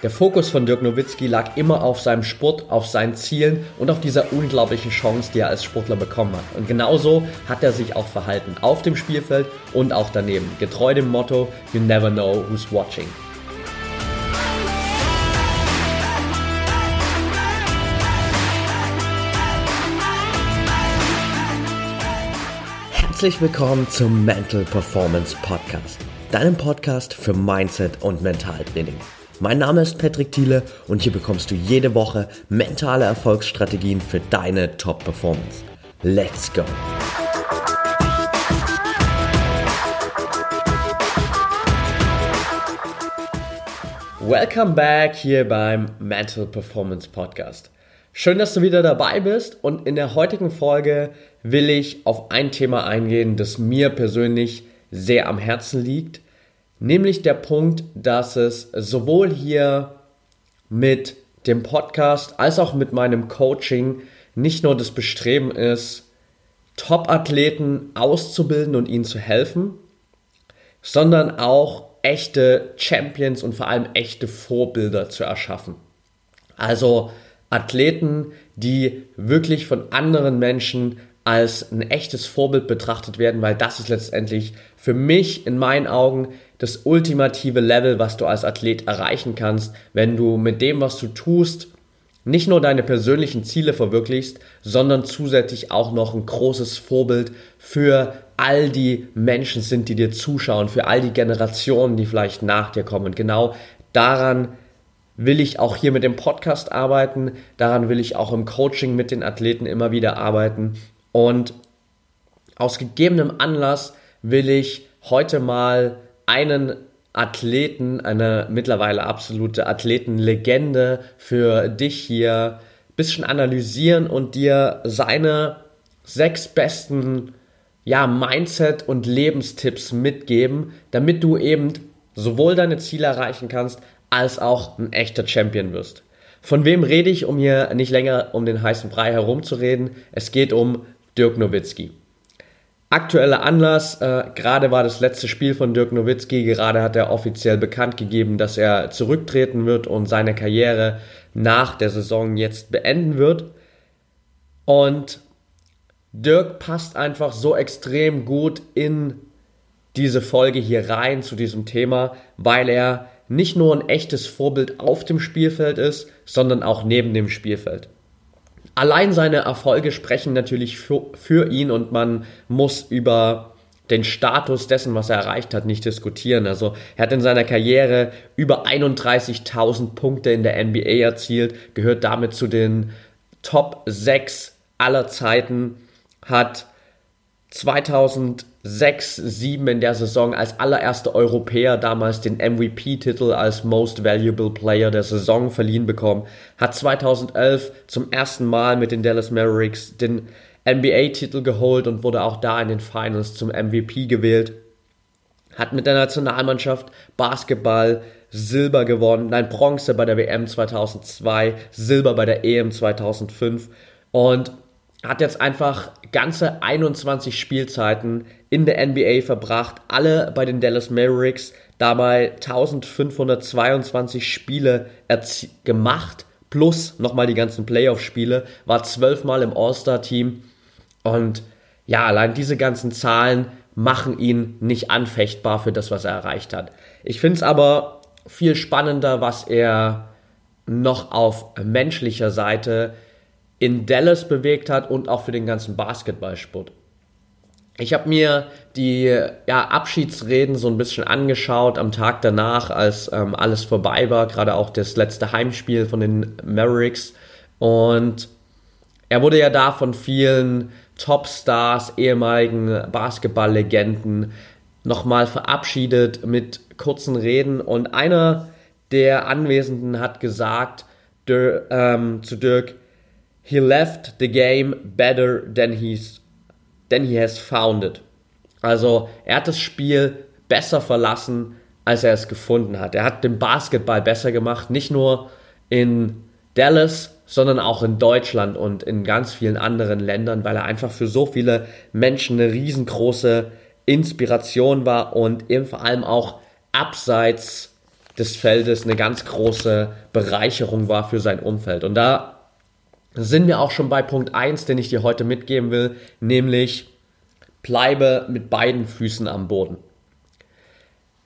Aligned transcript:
Der 0.00 0.10
Fokus 0.10 0.48
von 0.48 0.64
Dirk 0.64 0.80
Nowitzki 0.80 1.26
lag 1.26 1.56
immer 1.56 1.82
auf 1.82 2.00
seinem 2.00 2.22
Sport, 2.22 2.66
auf 2.70 2.86
seinen 2.86 3.16
Zielen 3.16 3.66
und 3.80 3.90
auf 3.90 4.00
dieser 4.00 4.32
unglaublichen 4.32 4.92
Chance, 4.92 5.32
die 5.34 5.40
er 5.40 5.48
als 5.48 5.64
Sportler 5.64 5.96
bekommen 5.96 6.34
hat. 6.34 6.44
Und 6.56 6.68
genauso 6.68 7.26
hat 7.48 7.64
er 7.64 7.72
sich 7.72 7.96
auch 7.96 8.06
verhalten, 8.06 8.54
auf 8.60 8.82
dem 8.82 8.94
Spielfeld 8.94 9.46
und 9.72 9.92
auch 9.92 10.10
daneben, 10.10 10.48
getreu 10.60 10.94
dem 10.94 11.08
Motto 11.08 11.48
You 11.72 11.80
never 11.80 12.12
know 12.12 12.44
who's 12.48 12.70
watching. 12.70 13.08
Herzlich 22.92 23.40
willkommen 23.40 23.88
zum 23.90 24.24
Mental 24.24 24.62
Performance 24.62 25.36
Podcast, 25.42 25.98
deinem 26.30 26.54
Podcast 26.54 27.14
für 27.14 27.34
Mindset 27.34 28.00
und 28.00 28.22
Mentaltraining. 28.22 28.94
Mein 29.40 29.58
Name 29.58 29.82
ist 29.82 29.98
Patrick 29.98 30.32
Thiele 30.32 30.64
und 30.88 31.02
hier 31.02 31.12
bekommst 31.12 31.52
du 31.52 31.54
jede 31.54 31.94
Woche 31.94 32.28
mentale 32.48 33.04
Erfolgsstrategien 33.04 34.00
für 34.00 34.18
deine 34.18 34.76
Top-Performance. 34.76 35.62
Let's 36.02 36.52
go! 36.52 36.64
Welcome 44.18 44.72
back 44.72 45.14
hier 45.14 45.48
beim 45.48 45.86
Mental 46.00 46.44
Performance 46.44 47.08
Podcast. 47.08 47.70
Schön, 48.12 48.38
dass 48.38 48.54
du 48.54 48.62
wieder 48.62 48.82
dabei 48.82 49.20
bist 49.20 49.58
und 49.62 49.86
in 49.86 49.94
der 49.94 50.16
heutigen 50.16 50.50
Folge 50.50 51.10
will 51.44 51.70
ich 51.70 52.04
auf 52.06 52.32
ein 52.32 52.50
Thema 52.50 52.88
eingehen, 52.88 53.36
das 53.36 53.56
mir 53.56 53.90
persönlich 53.90 54.64
sehr 54.90 55.28
am 55.28 55.38
Herzen 55.38 55.84
liegt, 55.84 56.22
nämlich 56.80 57.22
der 57.22 57.34
Punkt, 57.34 57.84
dass 57.94 58.36
es 58.36 58.70
sowohl 58.72 59.32
hier 59.32 59.94
mit 60.68 61.16
dem 61.46 61.62
Podcast 61.62 62.38
als 62.38 62.58
auch 62.58 62.74
mit 62.74 62.92
meinem 62.92 63.28
Coaching 63.28 64.02
nicht 64.34 64.62
nur 64.64 64.76
das 64.76 64.90
Bestreben 64.90 65.50
ist, 65.50 66.04
Top-Athleten 66.76 67.90
auszubilden 67.94 68.76
und 68.76 68.88
ihnen 68.88 69.04
zu 69.04 69.18
helfen, 69.18 69.74
sondern 70.80 71.38
auch 71.38 71.88
echte 72.02 72.72
Champions 72.76 73.42
und 73.42 73.54
vor 73.54 73.68
allem 73.68 73.88
echte 73.94 74.28
Vorbilder 74.28 75.10
zu 75.10 75.24
erschaffen. 75.24 75.74
Also 76.56 77.10
Athleten, 77.50 78.32
die 78.56 79.04
wirklich 79.16 79.66
von 79.66 79.92
anderen 79.92 80.38
Menschen 80.38 81.00
als 81.28 81.70
ein 81.70 81.82
echtes 81.82 82.24
Vorbild 82.24 82.66
betrachtet 82.66 83.18
werden, 83.18 83.42
weil 83.42 83.54
das 83.54 83.80
ist 83.80 83.90
letztendlich 83.90 84.54
für 84.78 84.94
mich 84.94 85.46
in 85.46 85.58
meinen 85.58 85.86
Augen 85.86 86.28
das 86.56 86.78
ultimative 86.84 87.60
Level, 87.60 87.98
was 87.98 88.16
du 88.16 88.24
als 88.24 88.46
Athlet 88.46 88.88
erreichen 88.88 89.34
kannst, 89.34 89.74
wenn 89.92 90.16
du 90.16 90.38
mit 90.38 90.62
dem, 90.62 90.80
was 90.80 90.98
du 90.98 91.08
tust, 91.08 91.68
nicht 92.24 92.48
nur 92.48 92.62
deine 92.62 92.82
persönlichen 92.82 93.44
Ziele 93.44 93.74
verwirklichst, 93.74 94.40
sondern 94.62 95.04
zusätzlich 95.04 95.70
auch 95.70 95.92
noch 95.92 96.14
ein 96.14 96.24
großes 96.24 96.78
Vorbild 96.78 97.32
für 97.58 98.14
all 98.38 98.70
die 98.70 99.08
Menschen 99.12 99.60
sind, 99.60 99.90
die 99.90 99.96
dir 99.96 100.10
zuschauen, 100.10 100.70
für 100.70 100.86
all 100.86 101.02
die 101.02 101.12
Generationen, 101.12 101.98
die 101.98 102.06
vielleicht 102.06 102.42
nach 102.42 102.72
dir 102.72 102.84
kommen. 102.84 103.04
Und 103.04 103.16
genau 103.16 103.54
daran 103.92 104.48
will 105.18 105.40
ich 105.40 105.58
auch 105.58 105.76
hier 105.76 105.92
mit 105.92 106.04
dem 106.04 106.16
Podcast 106.16 106.72
arbeiten, 106.72 107.32
daran 107.58 107.90
will 107.90 108.00
ich 108.00 108.16
auch 108.16 108.32
im 108.32 108.46
Coaching 108.46 108.96
mit 108.96 109.10
den 109.10 109.22
Athleten 109.22 109.66
immer 109.66 109.90
wieder 109.90 110.16
arbeiten. 110.16 110.72
Und 111.12 111.54
aus 112.56 112.78
gegebenem 112.78 113.34
Anlass 113.38 113.94
will 114.22 114.48
ich 114.48 114.88
heute 115.02 115.40
mal 115.40 115.96
einen 116.26 116.74
Athleten, 117.12 118.00
eine 118.00 118.46
mittlerweile 118.50 119.04
absolute 119.04 119.66
Athletenlegende 119.66 121.00
für 121.16 121.68
dich 121.68 121.98
hier 122.00 122.60
ein 122.90 122.94
bisschen 122.96 123.24
analysieren 123.24 124.06
und 124.06 124.34
dir 124.34 124.80
seine 124.84 125.56
sechs 126.04 126.48
besten 126.48 127.34
ja, 127.84 128.06
Mindset- 128.06 128.86
und 128.86 129.06
Lebenstipps 129.06 129.92
mitgeben, 129.92 130.74
damit 130.90 131.24
du 131.24 131.36
eben 131.36 131.72
sowohl 132.14 132.54
deine 132.54 132.76
Ziele 132.76 133.06
erreichen 133.06 133.48
kannst, 133.48 133.80
als 134.10 134.38
auch 134.38 134.78
ein 134.78 134.92
echter 134.92 135.26
Champion 135.26 135.72
wirst. 135.72 136.02
Von 136.40 136.64
wem 136.64 136.82
rede 136.82 137.10
ich, 137.10 137.24
um 137.24 137.38
hier 137.38 137.72
nicht 137.74 137.90
länger 137.90 138.28
um 138.32 138.44
den 138.44 138.62
heißen 138.62 138.90
Brei 138.90 139.12
herumzureden? 139.12 139.90
Es 140.12 140.30
geht 140.32 140.52
um 140.52 140.86
Dirk 141.18 141.36
Nowitzki. 141.36 141.90
Aktueller 142.90 143.42
Anlass, 143.42 144.00
äh, 144.00 144.24
gerade 144.34 144.70
war 144.70 144.82
das 144.82 145.00
letzte 145.00 145.28
Spiel 145.28 145.54
von 145.54 145.74
Dirk 145.74 145.92
Nowitzki, 145.92 146.44
gerade 146.44 146.80
hat 146.80 146.96
er 146.96 147.10
offiziell 147.10 147.58
bekannt 147.58 147.98
gegeben, 147.98 148.38
dass 148.38 148.56
er 148.56 148.90
zurücktreten 148.90 149.66
wird 149.66 149.86
und 149.86 150.08
seine 150.08 150.34
Karriere 150.34 151.00
nach 151.34 151.76
der 151.76 151.90
Saison 151.90 152.38
jetzt 152.38 152.70
beenden 152.70 153.18
wird. 153.18 153.44
Und 154.64 155.20
Dirk 156.12 156.60
passt 156.60 156.96
einfach 156.96 157.32
so 157.32 157.54
extrem 157.54 158.24
gut 158.24 158.62
in 158.74 159.14
diese 159.96 160.22
Folge 160.22 160.58
hier 160.58 160.88
rein 160.88 161.22
zu 161.22 161.36
diesem 161.36 161.66
Thema, 161.66 162.14
weil 162.38 162.68
er 162.68 163.08
nicht 163.28 163.56
nur 163.56 163.74
ein 163.74 163.88
echtes 163.88 164.26
Vorbild 164.26 164.80
auf 164.80 165.04
dem 165.04 165.20
Spielfeld 165.20 165.76
ist, 165.76 166.08
sondern 166.24 166.62
auch 166.62 166.84
neben 166.84 167.12
dem 167.12 167.28
Spielfeld. 167.28 167.88
Allein 168.78 169.12
seine 169.12 169.38
Erfolge 169.38 169.90
sprechen 169.90 170.34
natürlich 170.34 170.78
für, 170.78 171.06
für 171.14 171.50
ihn 171.50 171.72
und 171.72 171.90
man 171.90 172.26
muss 172.46 172.82
über 172.82 173.56
den 173.90 174.04
Status 174.04 174.68
dessen, 174.68 174.94
was 174.94 175.10
er 175.10 175.16
erreicht 175.16 175.52
hat, 175.52 175.66
nicht 175.66 175.84
diskutieren. 175.84 176.46
Also 176.46 176.76
er 176.94 177.02
hat 177.02 177.12
in 177.12 177.20
seiner 177.20 177.42
Karriere 177.42 178.12
über 178.36 178.66
31.000 178.66 179.96
Punkte 179.96 180.30
in 180.30 180.44
der 180.44 180.64
NBA 180.64 181.00
erzielt, 181.00 181.74
gehört 181.74 182.04
damit 182.04 182.34
zu 182.34 182.46
den 182.46 182.90
Top 183.42 183.82
6 183.86 184.54
aller 184.78 185.08
Zeiten, 185.08 185.74
hat 186.24 186.66
2006, 187.50 189.16
7 189.16 189.66
in 189.68 189.80
der 189.80 189.94
Saison 189.94 190.34
als 190.34 190.60
allererster 190.60 191.14
Europäer 191.14 191.78
damals 191.78 192.20
den 192.20 192.36
MVP-Titel 192.36 193.32
als 193.32 193.64
Most 193.64 194.04
Valuable 194.04 194.50
Player 194.50 194.90
der 194.90 195.02
Saison 195.02 195.50
verliehen 195.50 195.86
bekommen, 195.86 196.26
hat 196.58 196.74
2011 196.74 197.72
zum 197.86 198.12
ersten 198.12 198.44
Mal 198.44 198.76
mit 198.76 198.92
den 198.92 199.02
Dallas 199.02 199.30
Mavericks 199.30 199.96
den 199.96 200.28
NBA-Titel 200.68 201.42
geholt 201.42 201.86
und 201.86 202.02
wurde 202.02 202.22
auch 202.22 202.36
da 202.36 202.60
in 202.60 202.68
den 202.68 202.80
Finals 202.80 203.34
zum 203.34 203.48
MVP 203.48 204.06
gewählt, 204.06 204.52
hat 205.56 205.72
mit 205.72 205.86
der 205.86 205.94
Nationalmannschaft 205.94 206.88
Basketball 207.16 208.02
Silber 208.30 208.84
gewonnen, 208.84 209.30
nein, 209.30 209.48
Bronze 209.48 209.94
bei 209.94 210.04
der 210.04 210.18
WM 210.18 210.46
2002, 210.46 211.54
Silber 211.70 212.12
bei 212.12 212.26
der 212.26 212.44
EM 212.44 212.70
2005 212.70 213.70
und 214.10 214.52
hat 215.04 215.20
jetzt 215.20 215.40
einfach 215.40 215.92
ganze 216.10 216.62
21 216.62 217.38
Spielzeiten 217.38 218.24
in 218.50 218.66
der 218.66 218.84
NBA 218.84 219.22
verbracht, 219.22 219.76
alle 219.88 220.32
bei 220.34 220.44
den 220.44 220.60
Dallas 220.60 220.90
Mavericks, 220.90 221.52
dabei 221.78 222.32
1522 222.32 224.32
Spiele 224.32 224.86
gemacht, 225.64 226.26
plus 226.50 226.98
nochmal 226.98 227.26
die 227.26 227.34
ganzen 227.34 227.66
Playoff-Spiele, 227.66 228.44
war 228.66 228.82
zwölfmal 228.82 229.42
im 229.42 229.56
All-Star-Team 229.56 230.42
und 231.04 231.42
ja, 231.86 232.04
allein 232.04 232.34
diese 232.34 232.56
ganzen 232.56 232.90
Zahlen 232.90 233.46
machen 233.74 234.18
ihn 234.18 234.56
nicht 234.60 234.90
anfechtbar 234.90 235.60
für 235.60 235.72
das, 235.72 235.90
was 235.90 236.04
er 236.04 236.12
erreicht 236.12 236.52
hat. 236.52 236.72
Ich 237.04 237.20
finde 237.20 237.36
es 237.36 237.42
aber 237.42 238.02
viel 238.26 238.56
spannender, 238.56 239.20
was 239.20 239.44
er 239.44 240.08
noch 240.66 241.12
auf 241.12 241.54
menschlicher 241.62 242.30
Seite 242.30 242.94
in 243.58 243.86
Dallas 243.86 244.28
bewegt 244.28 244.70
hat 244.70 244.90
und 244.90 245.08
auch 245.08 245.24
für 245.24 245.32
den 245.32 245.46
ganzen 245.46 245.76
Basketballsport. 245.76 246.72
Ich 247.80 247.94
habe 247.94 248.08
mir 248.08 248.48
die 248.74 249.04
ja, 249.46 249.68
Abschiedsreden 249.68 250.56
so 250.56 250.66
ein 250.68 250.78
bisschen 250.78 251.04
angeschaut 251.04 251.78
am 251.78 251.92
Tag 251.92 252.22
danach, 252.22 252.70
als 252.70 253.10
ähm, 253.12 253.36
alles 253.36 253.64
vorbei 253.64 254.10
war, 254.10 254.26
gerade 254.26 254.54
auch 254.54 254.70
das 254.70 254.96
letzte 254.96 255.30
Heimspiel 255.30 255.86
von 255.86 256.00
den 256.00 256.32
Mavericks. 256.44 257.14
Und 257.60 258.28
er 259.08 259.22
wurde 259.22 259.38
ja 259.38 259.48
da 259.48 259.70
von 259.70 259.94
vielen 259.94 260.72
Topstars, 260.98 261.94
ehemaligen 261.96 262.82
Basketballlegenden 262.90 264.32
nochmal 264.82 265.28
verabschiedet 265.28 266.26
mit 266.26 266.60
kurzen 266.78 267.14
Reden. 267.14 267.60
Und 267.60 267.94
einer 267.94 268.48
der 268.90 269.28
Anwesenden 269.28 270.00
hat 270.00 270.18
gesagt 270.18 270.84
der, 271.28 271.66
ähm, 271.70 272.24
zu 272.24 272.34
Dirk, 272.34 272.74
he 273.48 273.60
left 273.60 274.18
the 274.18 274.28
game 274.28 274.74
better 274.84 275.42
than 275.42 275.72
he's 275.72 276.20
than 276.90 277.04
he 277.04 277.18
has 277.18 277.38
found 277.38 277.82
it. 277.82 278.02
Also 278.60 279.08
er 279.24 279.36
hat 279.36 279.48
das 279.48 279.58
Spiel 279.58 280.26
besser 280.48 280.82
verlassen, 280.82 281.56
als 281.86 282.04
er 282.04 282.12
es 282.12 282.28
gefunden 282.28 282.78
hat. 282.78 282.94
Er 282.94 283.04
hat 283.04 283.24
den 283.24 283.38
Basketball 283.38 284.02
besser 284.02 284.32
gemacht, 284.32 284.68
nicht 284.68 284.90
nur 284.90 285.30
in 285.70 286.24
Dallas, 286.54 287.14
sondern 287.24 287.58
auch 287.58 287.82
in 287.82 287.98
Deutschland 287.98 288.58
und 288.58 288.82
in 288.82 289.02
ganz 289.02 289.32
vielen 289.32 289.56
anderen 289.56 290.00
Ländern, 290.00 290.44
weil 290.44 290.56
er 290.56 290.64
einfach 290.64 290.90
für 290.90 291.06
so 291.06 291.24
viele 291.24 291.66
Menschen 291.94 292.38
eine 292.38 292.52
riesengroße 292.52 293.50
Inspiration 293.86 294.84
war 294.84 295.16
und 295.16 295.50
eben 295.50 295.64
vor 295.64 295.82
allem 295.82 296.04
auch 296.04 296.40
abseits 296.72 297.74
des 298.18 298.36
Feldes 298.36 298.84
eine 298.84 298.96
ganz 298.96 299.24
große 299.24 299.90
Bereicherung 300.12 300.88
war 300.88 301.08
für 301.08 301.20
sein 301.20 301.38
Umfeld. 301.38 301.84
Und 301.84 301.94
da 301.94 302.37
sind 303.20 303.46
wir 303.46 303.60
auch 303.60 303.70
schon 303.70 303.88
bei 303.88 304.02
Punkt 304.02 304.34
1, 304.34 304.64
den 304.64 304.78
ich 304.78 304.88
dir 304.88 305.02
heute 305.02 305.24
mitgeben 305.24 305.70
will, 305.70 305.96
nämlich 306.20 306.88
bleibe 307.62 308.26
mit 308.28 308.50
beiden 308.50 308.86
Füßen 308.86 309.28
am 309.28 309.48
Boden 309.48 309.76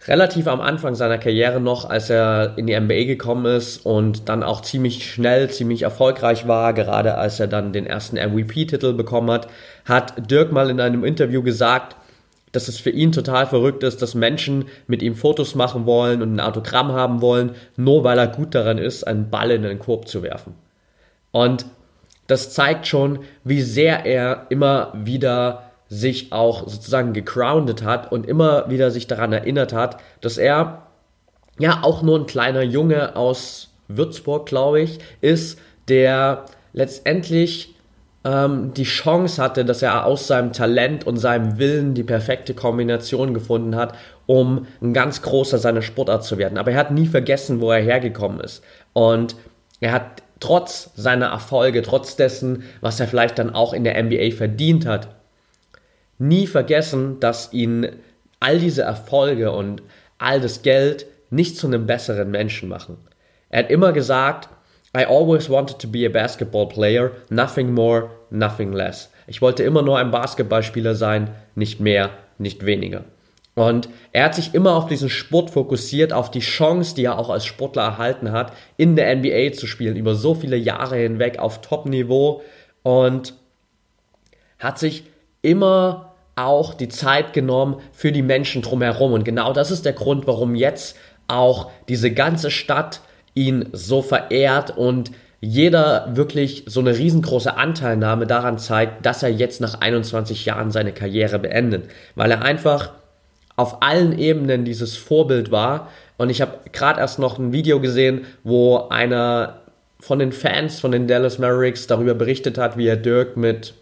relativ 0.09 0.49
am 0.49 0.61
Anfang 0.61 0.95
seiner 0.95 1.19
Karriere 1.19 1.61
noch, 1.61 1.89
als 1.89 2.11
er 2.11 2.55
in 2.57 2.67
die 2.67 2.79
NBA 2.79 3.05
gekommen 3.05 3.47
ist 3.47 3.85
und 3.87 4.29
dann 4.29 4.43
auch 4.43 4.63
ziemlich 4.63 5.11
schnell, 5.11 5.51
ziemlich 5.51 5.83
erfolgreich 5.83 6.49
war, 6.49 6.73
gerade 6.73 7.17
als 7.17 7.39
er 7.39 7.47
dann 7.47 7.73
den 7.73 7.87
ersten 7.87 8.17
MVP-Titel 8.17 8.95
bekommen 8.95 9.31
hat, 9.31 9.49
hat 9.85 10.31
Dirk 10.31 10.53
mal 10.53 10.71
in 10.71 10.81
einem 10.81 11.05
Interview 11.05 11.43
gesagt, 11.43 11.97
dass 12.51 12.69
es 12.69 12.79
für 12.79 12.91
ihn 12.91 13.13
total 13.13 13.47
verrückt 13.47 13.83
ist, 13.83 14.03
dass 14.03 14.15
Menschen 14.15 14.67
mit 14.87 15.03
ihm 15.03 15.15
Fotos 15.15 15.55
machen 15.55 15.87
wollen 15.87 16.21
und 16.21 16.35
ein 16.35 16.41
Autogramm 16.41 16.93
haben 16.93 17.23
wollen, 17.23 17.53
nur 17.77 18.05
weil 18.05 18.19
er 18.19 18.27
gut 18.27 18.55
daran 18.55 18.79
ist, 18.79 19.07
einen 19.07 19.31
Ball 19.31 19.51
in 19.53 19.63
den 19.63 19.79
Korb 19.79 20.09
zu 20.09 20.23
werfen. 20.23 20.55
Und 21.31 21.65
das 22.33 22.53
zeigt 22.53 22.87
schon, 22.87 23.21
wie 23.45 23.63
sehr 23.63 24.07
er 24.07 24.47
immer 24.49 24.93
wieder 24.95 25.71
sich 25.89 26.33
auch 26.33 26.67
sozusagen 26.67 27.13
gegroundet 27.13 27.85
hat 27.85 28.11
und 28.11 28.27
immer 28.27 28.71
wieder 28.71 28.91
sich 28.91 29.07
daran 29.07 29.33
erinnert 29.33 29.75
hat, 29.75 29.99
dass 30.23 30.39
er 30.39 30.87
ja 31.59 31.81
auch 31.83 32.03
nur 32.03 32.19
ein 32.19 32.27
kleiner 32.27 32.63
Junge 32.63 33.15
aus 33.15 33.75
Würzburg, 33.89 34.47
glaube 34.47 34.81
ich, 34.81 34.99
ist, 35.21 35.59
der 35.89 36.47
letztendlich 36.73 37.75
ähm, 38.25 38.73
die 38.75 38.85
Chance 38.85 39.43
hatte, 39.43 39.67
dass 39.67 39.83
er 39.83 40.07
aus 40.07 40.27
seinem 40.27 40.55
Talent 40.55 41.07
und 41.07 41.19
seinem 41.19 41.59
Willen 41.59 41.93
die 41.93 42.05
perfekte 42.05 42.55
Kombination 42.55 43.35
gefunden 43.35 43.77
hat, 43.77 43.95
um 44.25 44.67
ein 44.81 44.95
ganz 44.95 45.21
großer 45.21 45.59
seiner 45.59 45.83
Sportart 45.83 46.25
zu 46.25 46.39
werden. 46.39 46.57
Aber 46.57 46.71
er 46.71 46.79
hat 46.79 46.91
nie 46.91 47.07
vergessen, 47.07 47.61
wo 47.61 47.71
er 47.71 47.83
hergekommen 47.83 48.41
ist. 48.41 48.65
Und 48.95 49.37
er 49.81 49.93
hat 49.93 50.23
trotz 50.43 50.91
seiner 50.97 51.27
Erfolge, 51.27 51.83
trotz 51.83 52.17
dessen, 52.17 52.65
was 52.81 52.99
er 52.99 53.07
vielleicht 53.07 53.39
dann 53.39 53.55
auch 53.55 53.73
in 53.73 53.85
der 53.85 54.03
NBA 54.03 54.33
verdient 54.37 54.87
hat, 54.87 55.09
nie 56.19 56.47
vergessen, 56.47 57.21
dass 57.21 57.53
ihn 57.53 57.89
all 58.41 58.59
diese 58.59 58.83
Erfolge 58.83 59.53
und 59.53 59.83
all 60.19 60.41
das 60.41 60.63
Geld 60.63 61.07
nicht 61.31 61.57
zu 61.57 61.69
einem 61.69 61.87
besseren 61.87 62.31
Menschen 62.31 62.69
machen. 62.69 62.99
Er 63.51 63.61
hat 63.61 63.71
immer 63.71 63.93
gesagt, 63.93 64.49
I 64.97 65.05
always 65.05 65.49
wanted 65.49 65.79
to 65.79 65.89
be 65.89 66.05
a 66.05 66.09
basketball 66.09 66.69
player, 66.69 67.13
nothing 67.31 67.73
more, 67.73 68.11
nothing 68.31 68.73
less. 68.73 69.11
Ich 69.29 69.41
wollte 69.41 69.63
immer 69.63 69.83
nur 69.83 69.99
ein 69.99 70.11
Basketballspieler 70.11 70.97
sein, 70.97 71.31
nicht 71.55 71.79
mehr, 71.79 72.11
nicht 72.39 72.67
weniger. 72.67 73.05
Und 73.55 73.89
er 74.13 74.25
hat 74.25 74.35
sich 74.35 74.55
immer 74.55 74.77
auf 74.77 74.87
diesen 74.87 75.11
Sport 75.11 75.51
fokussiert, 75.51 76.13
auf 76.13 76.31
die 76.31 76.41
Chance, 76.41 76.95
die 76.95 77.05
er 77.05 77.19
auch 77.19 77.29
als 77.29 77.45
Sportler 77.45 77.83
erhalten 77.83 78.33
hat, 78.33 78.53
in 78.79 78.97
der 78.97 79.15
NBA 79.15 79.53
zu 79.53 79.67
spielen, 79.67 79.97
über 79.97 80.15
so 80.15 80.35
viele 80.35 80.57
Jahre 80.57 80.97
hinweg 80.97 81.39
auf 81.39 81.61
Top-Niveau 81.61 82.43
und 82.83 83.35
hat 84.59 84.79
sich 84.79 85.05
immer 85.43 86.15
auch 86.35 86.73
die 86.73 86.89
Zeit 86.89 87.35
genommen 87.35 87.77
für 87.93 88.11
die 88.11 88.23
Menschen 88.23 88.63
drumherum. 88.63 89.13
Und 89.13 89.25
genau 89.25 89.53
das 89.53 89.71
ist 89.71 89.85
der 89.85 89.93
Grund, 89.93 90.27
warum 90.27 90.55
jetzt 90.55 90.97
auch 91.29 91.71
diese 91.89 92.11
ganze 92.11 92.51
Stadt 92.51 93.01
ihn 93.35 93.69
so 93.73 94.01
verehrt 94.01 94.77
und 94.77 95.11
jeder 95.41 96.09
wirklich 96.17 96.65
so 96.69 96.81
eine 96.81 96.97
riesengroße 96.97 97.57
Anteilnahme 97.57 98.27
daran 98.27 98.59
zeigt, 98.59 99.05
dass 99.05 99.23
er 99.23 99.31
jetzt 99.31 99.61
nach 99.61 99.81
21 99.81 100.45
Jahren 100.47 100.71
seine 100.71 100.93
Karriere 100.93 101.39
beendet, 101.39 101.91
weil 102.15 102.31
er 102.31 102.43
einfach 102.43 102.93
auf 103.57 103.83
allen 103.83 104.19
Ebenen 104.19 104.65
dieses 104.65 104.97
Vorbild 104.97 105.51
war. 105.51 105.89
Und 106.17 106.31
ich 106.31 106.41
habe 106.41 106.59
gerade 106.73 107.01
erst 107.01 107.19
noch 107.19 107.39
ein 107.39 107.53
Video 107.53 107.81
gesehen, 107.81 108.27
wo 108.45 108.89
einer 108.89 109.61
von 110.01 110.19
den 110.19 110.33
Fans 110.33 110.81
von 110.81 110.93
den 110.93 111.07
Dallas 111.07 111.39
Mavericks 111.39 111.87
darüber 111.87 112.15
berichtet 112.15 112.59
hat, 112.59 112.77
wie 112.77 112.87
er 112.87 112.97
Dirk 112.97 113.37
mit 113.37 113.75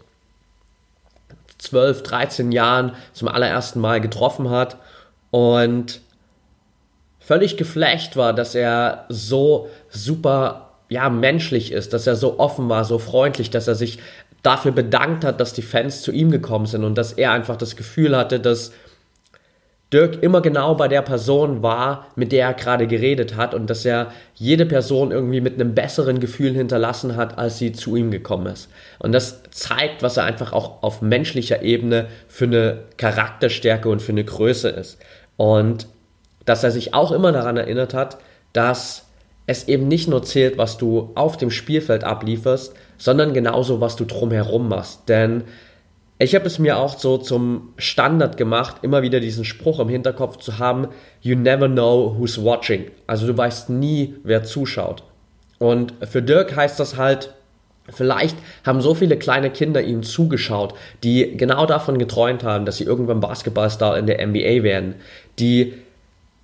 12, 1.57 2.03
13 2.03 2.51
Jahren 2.51 2.93
zum 3.13 3.27
allerersten 3.27 3.79
Mal 3.79 4.01
getroffen 4.01 4.49
hat 4.49 4.77
und 5.31 6.01
völlig 7.19 7.57
geflecht 7.57 8.17
war, 8.17 8.33
dass 8.33 8.55
er 8.55 9.05
so 9.09 9.69
super 9.89 10.69
ja, 10.89 11.09
menschlich 11.09 11.71
ist, 11.71 11.93
dass 11.93 12.05
er 12.05 12.15
so 12.15 12.39
offen 12.39 12.67
war, 12.67 12.83
so 12.83 12.99
freundlich, 12.99 13.49
dass 13.49 13.67
er 13.67 13.75
sich 13.75 13.99
dafür 14.43 14.71
bedankt 14.71 15.23
hat, 15.23 15.39
dass 15.39 15.53
die 15.53 15.61
Fans 15.61 16.01
zu 16.01 16.11
ihm 16.11 16.31
gekommen 16.31 16.65
sind 16.65 16.83
und 16.83 16.97
dass 16.97 17.13
er 17.13 17.31
einfach 17.31 17.55
das 17.55 17.75
Gefühl 17.75 18.17
hatte, 18.17 18.39
dass 18.39 18.73
Dirk 19.93 20.23
immer 20.23 20.41
genau 20.41 20.75
bei 20.75 20.87
der 20.87 21.01
Person 21.01 21.63
war, 21.63 22.07
mit 22.15 22.31
der 22.31 22.47
er 22.47 22.53
gerade 22.53 22.87
geredet 22.87 23.35
hat 23.35 23.53
und 23.53 23.69
dass 23.69 23.83
er 23.83 24.11
jede 24.35 24.65
Person 24.65 25.11
irgendwie 25.11 25.41
mit 25.41 25.55
einem 25.55 25.75
besseren 25.75 26.21
Gefühl 26.21 26.53
hinterlassen 26.53 27.17
hat, 27.17 27.37
als 27.37 27.57
sie 27.57 27.73
zu 27.73 27.97
ihm 27.97 28.09
gekommen 28.09 28.47
ist. 28.47 28.69
Und 28.99 29.11
das 29.11 29.43
zeigt, 29.51 30.01
was 30.01 30.15
er 30.15 30.23
einfach 30.23 30.53
auch 30.53 30.81
auf 30.81 31.01
menschlicher 31.01 31.61
Ebene 31.61 32.07
für 32.29 32.45
eine 32.45 32.83
Charakterstärke 32.95 33.89
und 33.89 34.01
für 34.01 34.13
eine 34.13 34.23
Größe 34.23 34.69
ist. 34.69 34.97
Und 35.35 35.87
dass 36.45 36.63
er 36.63 36.71
sich 36.71 36.93
auch 36.93 37.11
immer 37.11 37.33
daran 37.33 37.57
erinnert 37.57 37.93
hat, 37.93 38.17
dass 38.53 39.07
es 39.45 39.67
eben 39.67 39.87
nicht 39.89 40.07
nur 40.07 40.23
zählt, 40.23 40.57
was 40.57 40.77
du 40.77 41.11
auf 41.15 41.35
dem 41.35 41.51
Spielfeld 41.51 42.05
ablieferst, 42.05 42.73
sondern 42.97 43.33
genauso, 43.33 43.81
was 43.81 43.97
du 43.97 44.05
drumherum 44.05 44.69
machst. 44.69 45.09
Denn 45.09 45.43
ich 46.21 46.35
habe 46.35 46.45
es 46.45 46.59
mir 46.59 46.77
auch 46.77 46.99
so 46.99 47.17
zum 47.17 47.73
Standard 47.77 48.37
gemacht, 48.37 48.77
immer 48.83 49.01
wieder 49.01 49.19
diesen 49.19 49.43
Spruch 49.43 49.79
im 49.79 49.89
Hinterkopf 49.89 50.37
zu 50.37 50.59
haben, 50.59 50.87
you 51.21 51.35
never 51.35 51.67
know 51.67 52.15
who's 52.15 52.43
watching. 52.43 52.91
Also 53.07 53.25
du 53.25 53.35
weißt 53.35 53.71
nie, 53.71 54.13
wer 54.23 54.43
zuschaut. 54.43 55.03
Und 55.57 55.95
für 56.07 56.21
Dirk 56.21 56.55
heißt 56.55 56.79
das 56.79 56.97
halt, 56.97 57.33
Vielleicht 57.89 58.37
haben 58.63 58.79
so 58.79 58.93
viele 58.93 59.17
kleine 59.17 59.49
Kinder 59.49 59.81
ihm 59.81 60.03
zugeschaut, 60.03 60.75
die 61.03 61.35
genau 61.35 61.65
davon 61.65 61.97
geträumt 61.97 62.43
haben, 62.43 62.65
dass 62.65 62.77
sie 62.77 62.83
irgendwann 62.83 63.19
Basketballstar 63.19 63.97
in 63.97 64.05
der 64.05 64.25
NBA 64.25 64.61
werden, 64.61 64.95
die 65.39 65.73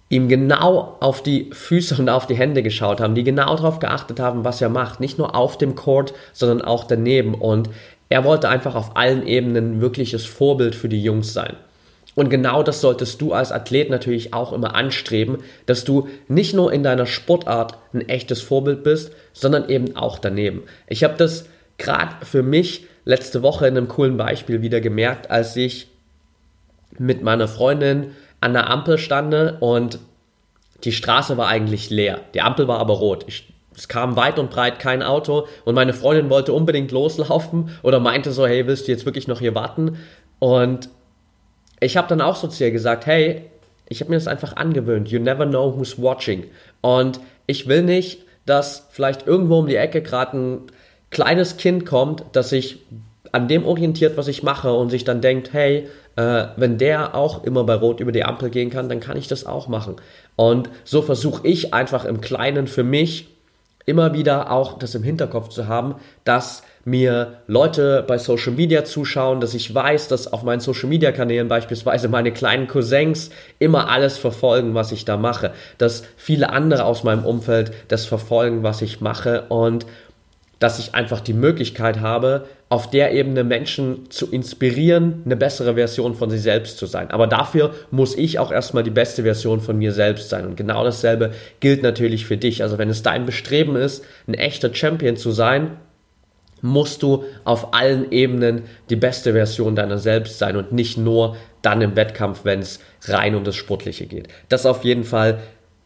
ihm 0.09 0.27
genau 0.27 0.97
auf 0.99 1.21
die 1.21 1.49
Füße 1.53 1.95
und 1.99 2.09
auf 2.09 2.25
die 2.25 2.35
Hände 2.35 2.63
geschaut 2.63 2.99
haben, 2.99 3.13
die 3.13 3.23
genau 3.23 3.55
darauf 3.55 3.79
geachtet 3.79 4.19
haben, 4.19 4.45
was 4.45 4.61
er 4.61 4.69
macht, 4.69 4.99
nicht 4.99 5.19
nur 5.19 5.35
auf 5.35 5.57
dem 5.57 5.75
Court, 5.75 6.13
sondern 6.33 6.61
auch 6.61 6.85
daneben. 6.85 7.35
Und 7.35 7.69
er 8.09 8.23
wollte 8.23 8.49
einfach 8.49 8.75
auf 8.75 8.95
allen 8.95 9.25
Ebenen 9.25 9.73
ein 9.73 9.81
wirkliches 9.81 10.25
Vorbild 10.25 10.75
für 10.75 10.89
die 10.89 11.03
Jungs 11.03 11.33
sein. 11.33 11.55
Und 12.15 12.29
genau 12.29 12.63
das 12.63 12.81
solltest 12.81 13.21
du 13.21 13.33
als 13.33 13.51
Athlet 13.51 13.91
natürlich 13.91 14.33
auch 14.33 14.51
immer 14.51 14.73
anstreben, 14.73 15.37
dass 15.67 15.83
du 15.83 16.07
nicht 16.27 16.55
nur 16.55 16.73
in 16.73 16.81
deiner 16.81 17.05
Sportart 17.05 17.77
ein 17.93 18.09
echtes 18.09 18.41
Vorbild 18.41 18.83
bist, 18.83 19.11
sondern 19.33 19.69
eben 19.69 19.95
auch 19.95 20.17
daneben. 20.17 20.63
Ich 20.87 21.03
habe 21.03 21.13
das 21.15 21.45
gerade 21.77 22.25
für 22.25 22.41
mich 22.41 22.87
letzte 23.05 23.43
Woche 23.43 23.67
in 23.67 23.77
einem 23.77 23.87
coolen 23.87 24.17
Beispiel 24.17 24.63
wieder 24.63 24.81
gemerkt, 24.81 25.29
als 25.29 25.55
ich 25.55 25.89
mit 26.97 27.21
meiner 27.21 27.47
Freundin 27.47 28.15
an 28.41 28.53
der 28.53 28.69
Ampel 28.69 28.97
stande 28.97 29.57
und 29.59 29.99
die 30.83 30.91
Straße 30.91 31.37
war 31.37 31.47
eigentlich 31.47 31.89
leer. 31.89 32.21
Die 32.33 32.41
Ampel 32.41 32.67
war 32.67 32.79
aber 32.79 32.95
rot. 32.95 33.25
Ich 33.27 33.47
es 33.77 33.87
kam 33.87 34.15
weit 34.15 34.39
und 34.39 34.49
breit 34.49 34.79
kein 34.79 35.03
Auto 35.03 35.47
und 35.63 35.75
meine 35.75 35.93
Freundin 35.93 36.31
wollte 36.31 36.51
unbedingt 36.51 36.91
loslaufen 36.91 37.69
oder 37.83 37.99
meinte 37.99 38.31
so, 38.31 38.47
hey, 38.47 38.65
willst 38.65 38.87
du 38.87 38.91
jetzt 38.91 39.05
wirklich 39.05 39.27
noch 39.27 39.39
hier 39.39 39.53
warten? 39.53 39.97
Und 40.39 40.89
ich 41.79 41.95
habe 41.95 42.07
dann 42.07 42.19
auch 42.19 42.35
so 42.35 42.47
zu 42.47 42.63
ihr 42.63 42.71
gesagt, 42.71 43.05
hey, 43.05 43.43
ich 43.87 44.01
habe 44.01 44.09
mir 44.09 44.17
das 44.17 44.27
einfach 44.27 44.55
angewöhnt. 44.55 45.09
You 45.09 45.19
never 45.19 45.45
know 45.45 45.77
who's 45.77 46.01
watching. 46.01 46.45
Und 46.81 47.19
ich 47.45 47.67
will 47.67 47.83
nicht, 47.83 48.23
dass 48.47 48.87
vielleicht 48.89 49.27
irgendwo 49.27 49.59
um 49.59 49.67
die 49.67 49.75
Ecke 49.75 50.01
gerade 50.01 50.37
ein 50.37 50.61
kleines 51.11 51.57
Kind 51.57 51.85
kommt, 51.85 52.23
das 52.31 52.49
sich 52.49 52.79
an 53.31 53.47
dem 53.47 53.65
orientiert, 53.65 54.17
was 54.17 54.27
ich 54.27 54.41
mache 54.41 54.73
und 54.73 54.89
sich 54.89 55.03
dann 55.03 55.21
denkt, 55.21 55.53
hey, 55.53 55.87
äh, 56.15 56.47
wenn 56.55 56.79
der 56.79 57.13
auch 57.13 57.43
immer 57.43 57.63
bei 57.63 57.75
Rot 57.75 57.99
über 57.99 58.11
die 58.11 58.23
Ampel 58.23 58.49
gehen 58.49 58.71
kann, 58.71 58.89
dann 58.89 58.99
kann 58.99 59.17
ich 59.17 59.27
das 59.27 59.45
auch 59.45 59.67
machen. 59.67 59.97
Und 60.35 60.69
so 60.83 61.03
versuche 61.03 61.47
ich 61.47 61.73
einfach 61.73 62.05
im 62.05 62.21
Kleinen 62.21 62.67
für 62.67 62.83
mich 62.83 63.27
immer 63.87 64.13
wieder 64.13 64.51
auch 64.51 64.77
das 64.77 64.93
im 64.95 65.01
Hinterkopf 65.01 65.47
zu 65.47 65.67
haben, 65.67 65.95
dass 66.25 66.61
mir 66.83 67.39
Leute 67.47 68.03
bei 68.05 68.17
Social 68.17 68.51
Media 68.51 68.83
zuschauen, 68.83 69.39
dass 69.39 69.53
ich 69.53 69.73
weiß, 69.73 70.09
dass 70.09 70.31
auf 70.31 70.43
meinen 70.43 70.59
Social 70.59 70.89
Media 70.89 71.13
Kanälen 71.13 71.47
beispielsweise 71.47 72.09
meine 72.09 72.33
kleinen 72.33 72.67
Cousins 72.67 73.29
immer 73.59 73.89
alles 73.89 74.17
verfolgen, 74.17 74.73
was 74.73 74.91
ich 74.91 75.05
da 75.05 75.15
mache, 75.15 75.53
dass 75.77 76.03
viele 76.17 76.49
andere 76.49 76.83
aus 76.83 77.03
meinem 77.03 77.25
Umfeld 77.25 77.71
das 77.87 78.05
verfolgen, 78.05 78.61
was 78.61 78.81
ich 78.81 78.99
mache 78.99 79.45
und 79.47 79.85
dass 80.59 80.79
ich 80.79 80.95
einfach 80.95 81.19
die 81.19 81.33
Möglichkeit 81.33 81.99
habe, 81.99 82.45
auf 82.69 82.89
der 82.89 83.13
Ebene 83.13 83.43
Menschen 83.43 84.09
zu 84.09 84.31
inspirieren, 84.31 85.21
eine 85.25 85.37
bessere 85.37 85.75
Version 85.75 86.15
von 86.15 86.29
sich 86.29 86.41
selbst 86.41 86.77
zu 86.77 86.85
sein. 86.85 87.11
Aber 87.11 87.27
dafür 87.27 87.73
muss 87.91 88.17
ich 88.17 88.39
auch 88.39 88.51
erstmal 88.51 88.83
die 88.83 88.89
beste 88.89 89.23
Version 89.23 89.61
von 89.61 89.77
mir 89.77 89.91
selbst 89.93 90.29
sein. 90.29 90.45
Und 90.45 90.57
genau 90.57 90.83
dasselbe 90.83 91.31
gilt 91.59 91.83
natürlich 91.83 92.25
für 92.25 92.37
dich. 92.37 92.63
Also 92.63 92.77
wenn 92.77 92.89
es 92.89 93.03
dein 93.03 93.25
Bestreben 93.25 93.75
ist, 93.75 94.03
ein 94.27 94.33
echter 94.33 94.73
Champion 94.73 95.15
zu 95.15 95.31
sein, 95.31 95.77
musst 96.61 97.03
du 97.03 97.23
auf 97.43 97.73
allen 97.73 98.11
Ebenen 98.11 98.63
die 98.89 98.95
beste 98.95 99.33
Version 99.33 99.75
deiner 99.75 99.99
selbst 99.99 100.39
sein 100.39 100.55
und 100.55 100.71
nicht 100.71 100.97
nur 100.97 101.37
dann 101.61 101.81
im 101.81 101.95
Wettkampf, 101.95 102.41
wenn 102.43 102.59
es 102.59 102.79
rein 103.05 103.35
um 103.35 103.43
das 103.43 103.55
Sportliche 103.55 104.07
geht. 104.07 104.27
Das 104.49 104.65
auf 104.65 104.83
jeden 104.83 105.03
Fall 105.03 105.39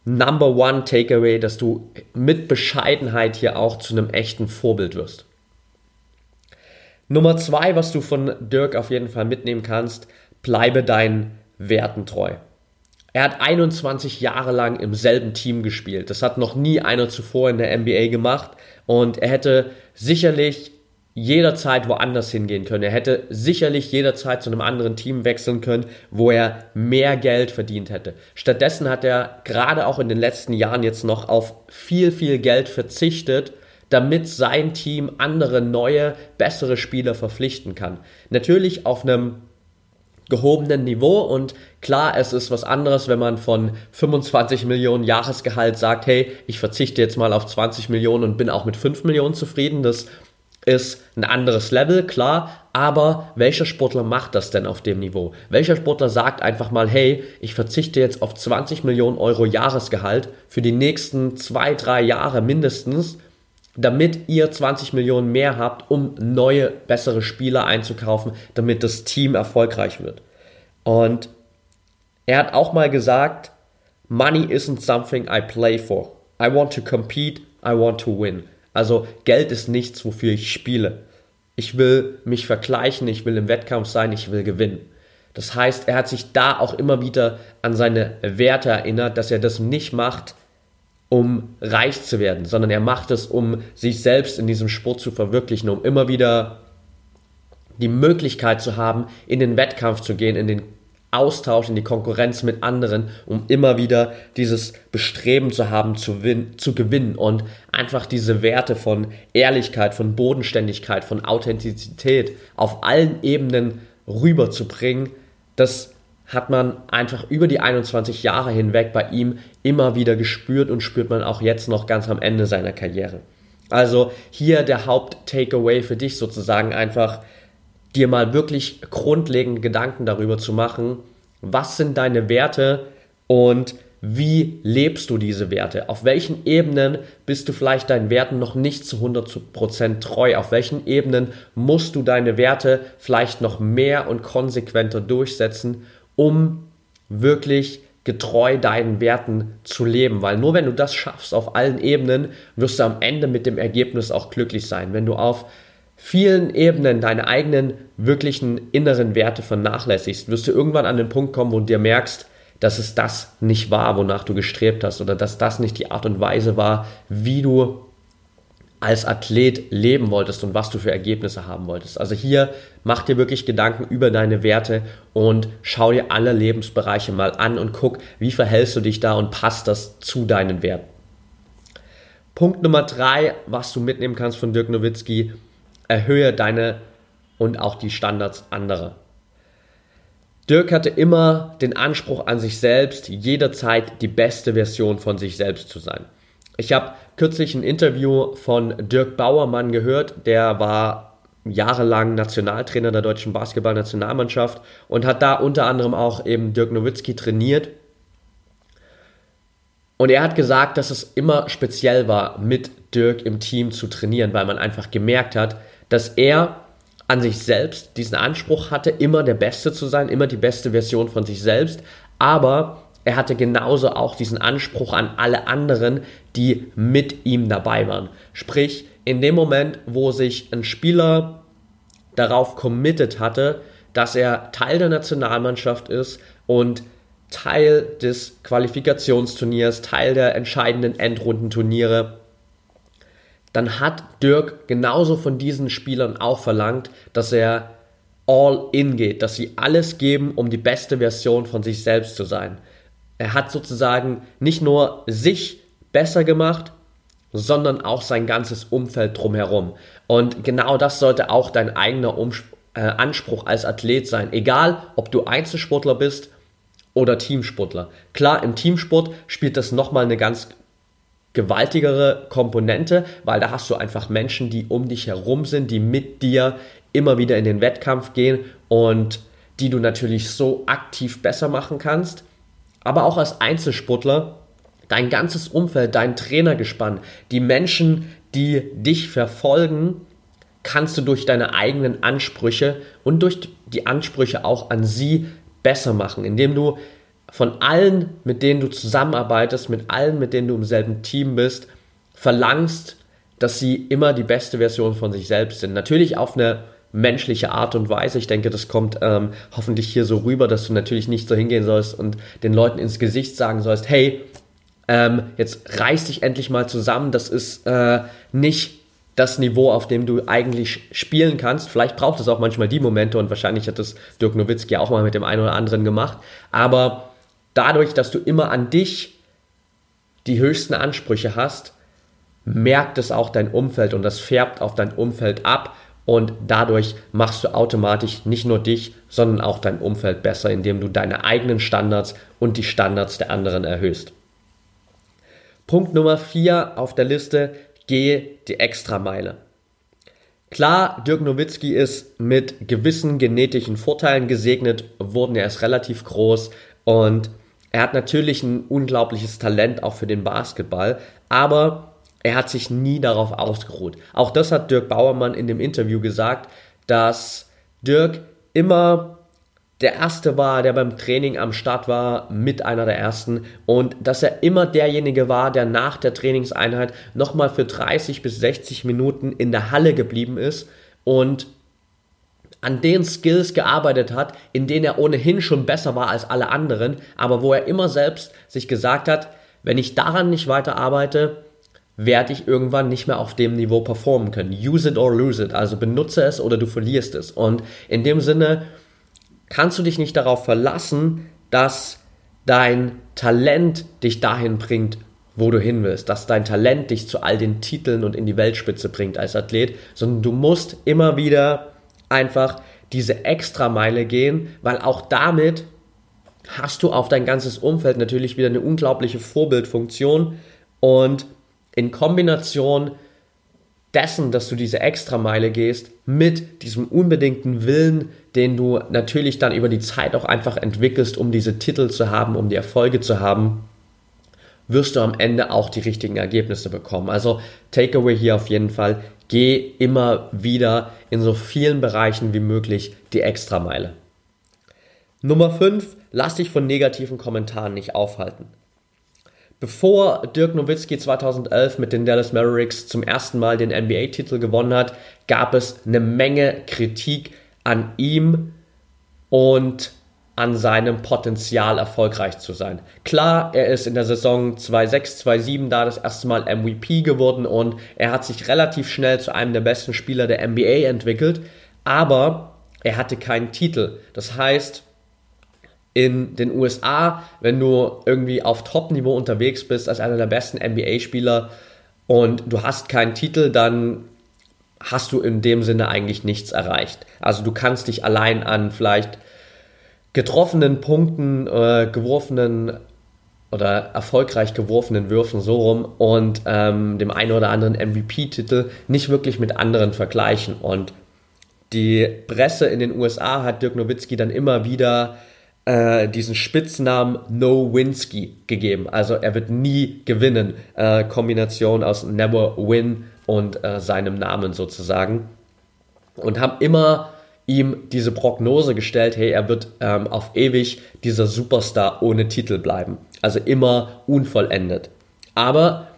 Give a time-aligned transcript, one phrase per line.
[0.04, 5.26] Number One Takeaway, dass du mit Bescheidenheit hier auch zu einem echten Vorbild wirst.
[7.08, 10.08] Nummer zwei, was du von Dirk auf jeden Fall mitnehmen kannst,
[10.42, 12.32] bleibe deinen Werten treu.
[13.12, 16.08] Er hat 21 Jahre lang im selben Team gespielt.
[16.08, 18.52] Das hat noch nie einer zuvor in der NBA gemacht.
[18.86, 20.71] Und er hätte sicherlich
[21.14, 22.84] jederzeit woanders hingehen können.
[22.84, 27.90] Er hätte sicherlich jederzeit zu einem anderen Team wechseln können, wo er mehr Geld verdient
[27.90, 28.14] hätte.
[28.34, 32.68] Stattdessen hat er gerade auch in den letzten Jahren jetzt noch auf viel, viel Geld
[32.68, 33.52] verzichtet,
[33.90, 37.98] damit sein Team andere, neue, bessere Spieler verpflichten kann.
[38.30, 39.42] Natürlich auf einem
[40.30, 46.06] gehobenen Niveau und klar, es ist was anderes, wenn man von 25 Millionen Jahresgehalt sagt,
[46.06, 49.82] hey, ich verzichte jetzt mal auf 20 Millionen und bin auch mit 5 Millionen zufrieden.
[49.82, 50.06] Das
[50.64, 55.32] ist ein anderes Level, klar, aber welcher Sportler macht das denn auf dem Niveau?
[55.48, 60.62] Welcher Sportler sagt einfach mal, hey, ich verzichte jetzt auf 20 Millionen Euro Jahresgehalt für
[60.62, 63.18] die nächsten zwei, drei Jahre mindestens
[63.76, 70.02] damit ihr 20 Millionen mehr habt, um neue, bessere Spieler einzukaufen, damit das Team erfolgreich
[70.02, 70.20] wird.
[70.84, 71.28] Und
[72.26, 73.50] er hat auch mal gesagt,
[74.08, 76.12] Money isn't something I play for.
[76.40, 78.44] I want to compete, I want to win.
[78.72, 81.02] Also Geld ist nichts, wofür ich spiele.
[81.56, 84.80] Ich will mich vergleichen, ich will im Wettkampf sein, ich will gewinnen.
[85.34, 89.38] Das heißt, er hat sich da auch immer wieder an seine Werte erinnert, dass er
[89.38, 90.34] das nicht macht,
[91.08, 95.10] um reich zu werden, sondern er macht es, um sich selbst in diesem Sport zu
[95.10, 96.60] verwirklichen, um immer wieder
[97.78, 100.62] die Möglichkeit zu haben, in den Wettkampf zu gehen, in den
[101.12, 106.16] Austausch, in die Konkurrenz mit anderen, um immer wieder dieses Bestreben zu haben, zu,
[106.56, 113.82] zu gewinnen und einfach diese Werte von Ehrlichkeit, von Bodenständigkeit, von Authentizität auf allen Ebenen
[114.08, 115.10] rüberzubringen,
[115.54, 115.92] das
[116.26, 121.10] hat man einfach über die 21 Jahre hinweg bei ihm immer wieder gespürt und spürt
[121.10, 123.20] man auch jetzt noch ganz am Ende seiner Karriere.
[123.68, 127.22] Also hier der Haupt-Takeaway für dich sozusagen einfach,
[127.94, 130.98] dir mal wirklich grundlegende Gedanken darüber zu machen,
[131.40, 132.86] was sind deine Werte
[133.26, 135.88] und wie lebst du diese Werte?
[135.88, 140.36] Auf welchen Ebenen bist du vielleicht deinen Werten noch nicht zu 100% treu?
[140.36, 146.64] Auf welchen Ebenen musst du deine Werte vielleicht noch mehr und konsequenter durchsetzen, um
[147.08, 152.30] wirklich getreu deinen Werten zu leben, weil nur wenn du das schaffst auf allen Ebenen,
[152.56, 154.92] wirst du am Ende mit dem Ergebnis auch glücklich sein.
[154.92, 155.44] Wenn du auf
[155.96, 161.52] vielen Ebenen deine eigenen wirklichen inneren Werte vernachlässigst, wirst du irgendwann an den Punkt kommen,
[161.52, 162.26] wo du dir merkst,
[162.60, 166.06] dass es das nicht war, wonach du gestrebt hast oder dass das nicht die Art
[166.06, 167.86] und Weise war, wie du
[168.82, 172.00] als Athlet leben wolltest und was du für Ergebnisse haben wolltest.
[172.00, 174.82] Also hier mach dir wirklich Gedanken über deine Werte
[175.12, 179.30] und schau dir alle Lebensbereiche mal an und guck, wie verhältst du dich da und
[179.30, 180.86] passt das zu deinen Werten.
[182.34, 185.32] Punkt Nummer drei, was du mitnehmen kannst von Dirk Nowitzki,
[185.92, 186.80] erhöhe deine
[187.38, 188.96] und auch die Standards anderer.
[190.48, 195.68] Dirk hatte immer den Anspruch an sich selbst, jederzeit die beste Version von sich selbst
[195.68, 196.06] zu sein.
[196.56, 203.32] Ich habe kürzlich ein Interview von Dirk Bauermann gehört, der war jahrelang Nationaltrainer der deutschen
[203.32, 207.68] Basketballnationalmannschaft und hat da unter anderem auch eben Dirk Nowitzki trainiert.
[209.96, 214.32] Und er hat gesagt, dass es immer speziell war, mit Dirk im Team zu trainieren,
[214.32, 215.56] weil man einfach gemerkt hat,
[215.92, 216.56] dass er
[217.06, 221.08] an sich selbst diesen Anspruch hatte, immer der Beste zu sein, immer die beste Version
[221.08, 221.82] von sich selbst,
[222.18, 226.00] aber er hatte genauso auch diesen Anspruch an alle anderen,
[226.36, 228.08] die mit ihm dabei waren.
[228.32, 231.42] Sprich, in dem Moment, wo sich ein Spieler
[232.14, 233.60] darauf committed hatte,
[233.92, 236.84] dass er Teil der Nationalmannschaft ist und
[237.30, 242.21] Teil des Qualifikationsturniers, Teil der entscheidenden Endrundenturniere,
[243.52, 247.70] dann hat Dirk genauso von diesen Spielern auch verlangt, dass er
[248.26, 252.24] all in geht, dass sie alles geben, um die beste Version von sich selbst zu
[252.24, 252.58] sein.
[253.18, 255.60] Er hat sozusagen nicht nur sich
[255.92, 256.72] besser gemacht,
[257.32, 259.74] sondern auch sein ganzes Umfeld drumherum.
[260.06, 264.32] Und genau das sollte auch dein eigener Umspruch äh, Anspruch als Athlet sein.
[264.32, 266.30] Egal, ob du Einzelsportler bist
[266.94, 267.90] oder Teamsportler.
[268.12, 270.48] Klar, im Teamsport spielt das nochmal eine ganz
[271.32, 276.22] gewaltigere Komponente, weil da hast du einfach Menschen, die um dich herum sind, die mit
[276.22, 276.56] dir
[276.92, 279.20] immer wieder in den Wettkampf gehen und
[279.60, 282.24] die du natürlich so aktiv besser machen kannst.
[282.84, 284.38] Aber auch als Einzelsportler,
[284.88, 290.02] dein ganzes Umfeld, dein Trainergespann, die Menschen, die dich verfolgen,
[290.62, 295.26] kannst du durch deine eigenen Ansprüche und durch die Ansprüche auch an sie
[295.62, 296.78] besser machen, indem du
[297.32, 301.66] von allen, mit denen du zusammenarbeitest, mit allen, mit denen du im selben Team bist,
[302.14, 302.96] verlangst,
[303.38, 305.72] dass sie immer die beste Version von sich selbst sind.
[305.72, 308.18] Natürlich auf eine menschliche Art und Weise.
[308.18, 311.64] Ich denke, das kommt ähm, hoffentlich hier so rüber, dass du natürlich nicht so hingehen
[311.64, 314.20] sollst und den Leuten ins Gesicht sagen sollst, hey,
[314.86, 318.00] ähm, jetzt reiß dich endlich mal zusammen, das ist äh,
[318.32, 318.78] nicht
[319.16, 321.70] das Niveau, auf dem du eigentlich spielen kannst.
[321.70, 325.02] Vielleicht braucht es auch manchmal die Momente und wahrscheinlich hat das Dirk Nowitzki auch mal
[325.02, 326.18] mit dem einen oder anderen gemacht.
[326.50, 327.11] Aber
[327.54, 329.18] dadurch, dass du immer an dich
[330.26, 331.74] die höchsten Ansprüche hast,
[332.44, 337.44] merkt es auch dein Umfeld und das färbt auf dein Umfeld ab und dadurch machst
[337.44, 342.14] du automatisch nicht nur dich, sondern auch dein Umfeld besser, indem du deine eigenen Standards
[342.40, 344.12] und die Standards der anderen erhöhst.
[345.66, 347.54] Punkt Nummer 4 auf der Liste,
[347.86, 349.36] gehe die Extrameile.
[350.50, 356.50] Klar, Dirk Nowitzki ist mit gewissen genetischen Vorteilen gesegnet worden, er ist relativ groß
[356.84, 357.30] und
[357.72, 360.98] er hat natürlich ein unglaubliches Talent auch für den Basketball,
[361.28, 363.96] aber er hat sich nie darauf ausgeruht.
[364.12, 366.48] Auch das hat Dirk Bauermann in dem Interview gesagt,
[366.86, 367.50] dass
[367.80, 368.20] Dirk
[368.52, 369.18] immer
[369.80, 374.22] der Erste war, der beim Training am Start war, mit einer der Ersten und dass
[374.22, 379.50] er immer derjenige war, der nach der Trainingseinheit nochmal für 30 bis 60 Minuten in
[379.50, 380.68] der Halle geblieben ist
[381.02, 381.48] und
[382.62, 386.96] an den Skills gearbeitet hat, in denen er ohnehin schon besser war als alle anderen,
[387.16, 389.28] aber wo er immer selbst sich gesagt hat,
[389.62, 391.44] wenn ich daran nicht weiter arbeite,
[391.96, 394.52] werde ich irgendwann nicht mehr auf dem Niveau performen können.
[394.52, 397.30] Use it or lose it, also benutze es oder du verlierst es.
[397.30, 398.62] Und in dem Sinne
[399.48, 402.00] kannst du dich nicht darauf verlassen, dass
[402.46, 404.98] dein Talent dich dahin bringt,
[405.36, 408.36] wo du hin willst, dass dein Talent dich zu all den Titeln und in die
[408.36, 411.71] Weltspitze bringt als Athlet, sondern du musst immer wieder
[412.12, 412.60] einfach
[412.92, 415.64] diese Extrameile gehen, weil auch damit
[416.48, 420.38] hast du auf dein ganzes Umfeld natürlich wieder eine unglaubliche Vorbildfunktion
[420.80, 421.26] und
[421.74, 422.92] in Kombination
[423.94, 429.68] dessen, dass du diese Extrameile gehst, mit diesem unbedingten Willen, den du natürlich dann über
[429.68, 433.64] die Zeit auch einfach entwickelst, um diese Titel zu haben, um die Erfolge zu haben,
[434.68, 437.10] wirst du am Ende auch die richtigen Ergebnisse bekommen.
[437.10, 442.94] Also Takeaway hier auf jeden Fall, geh immer wieder in so vielen Bereichen wie möglich
[443.14, 443.94] die Extrameile.
[445.22, 448.44] Nummer 5, lass dich von negativen Kommentaren nicht aufhalten.
[449.58, 454.92] Bevor Dirk Nowitzki 2011 mit den Dallas Mavericks zum ersten Mal den NBA-Titel gewonnen hat,
[455.28, 457.30] gab es eine Menge Kritik
[457.64, 458.52] an ihm
[459.30, 459.92] und
[460.34, 462.80] an seinem Potenzial erfolgreich zu sein.
[463.04, 467.76] Klar, er ist in der Saison 2-6, 2-7 da das erste Mal MVP geworden und
[467.96, 471.42] er hat sich relativ schnell zu einem der besten Spieler der NBA entwickelt,
[471.84, 473.98] aber er hatte keinen Titel.
[474.14, 474.84] Das heißt,
[475.94, 481.50] in den USA, wenn du irgendwie auf Top-Niveau unterwegs bist als einer der besten NBA-Spieler
[482.06, 484.04] und du hast keinen Titel, dann
[484.80, 487.06] hast du in dem Sinne eigentlich nichts erreicht.
[487.20, 489.18] Also du kannst dich allein an vielleicht
[490.12, 492.78] getroffenen Punkten, äh, geworfenen
[493.50, 499.38] oder erfolgreich geworfenen Würfen so rum und ähm, dem einen oder anderen MVP-Titel nicht wirklich
[499.38, 500.54] mit anderen vergleichen.
[500.54, 500.94] Und
[501.72, 505.18] die Presse in den USA hat Dirk Nowitzki dann immer wieder
[505.64, 508.88] äh, diesen Spitznamen No Winsky gegeben.
[508.88, 510.54] Also er wird nie gewinnen.
[510.74, 515.28] Äh, Kombination aus Never Win und äh, seinem Namen sozusagen.
[516.16, 517.10] Und haben immer
[517.46, 522.98] ihm diese Prognose gestellt, hey, er wird ähm, auf ewig dieser Superstar ohne Titel bleiben.
[523.20, 524.90] Also immer unvollendet.
[525.34, 525.88] Aber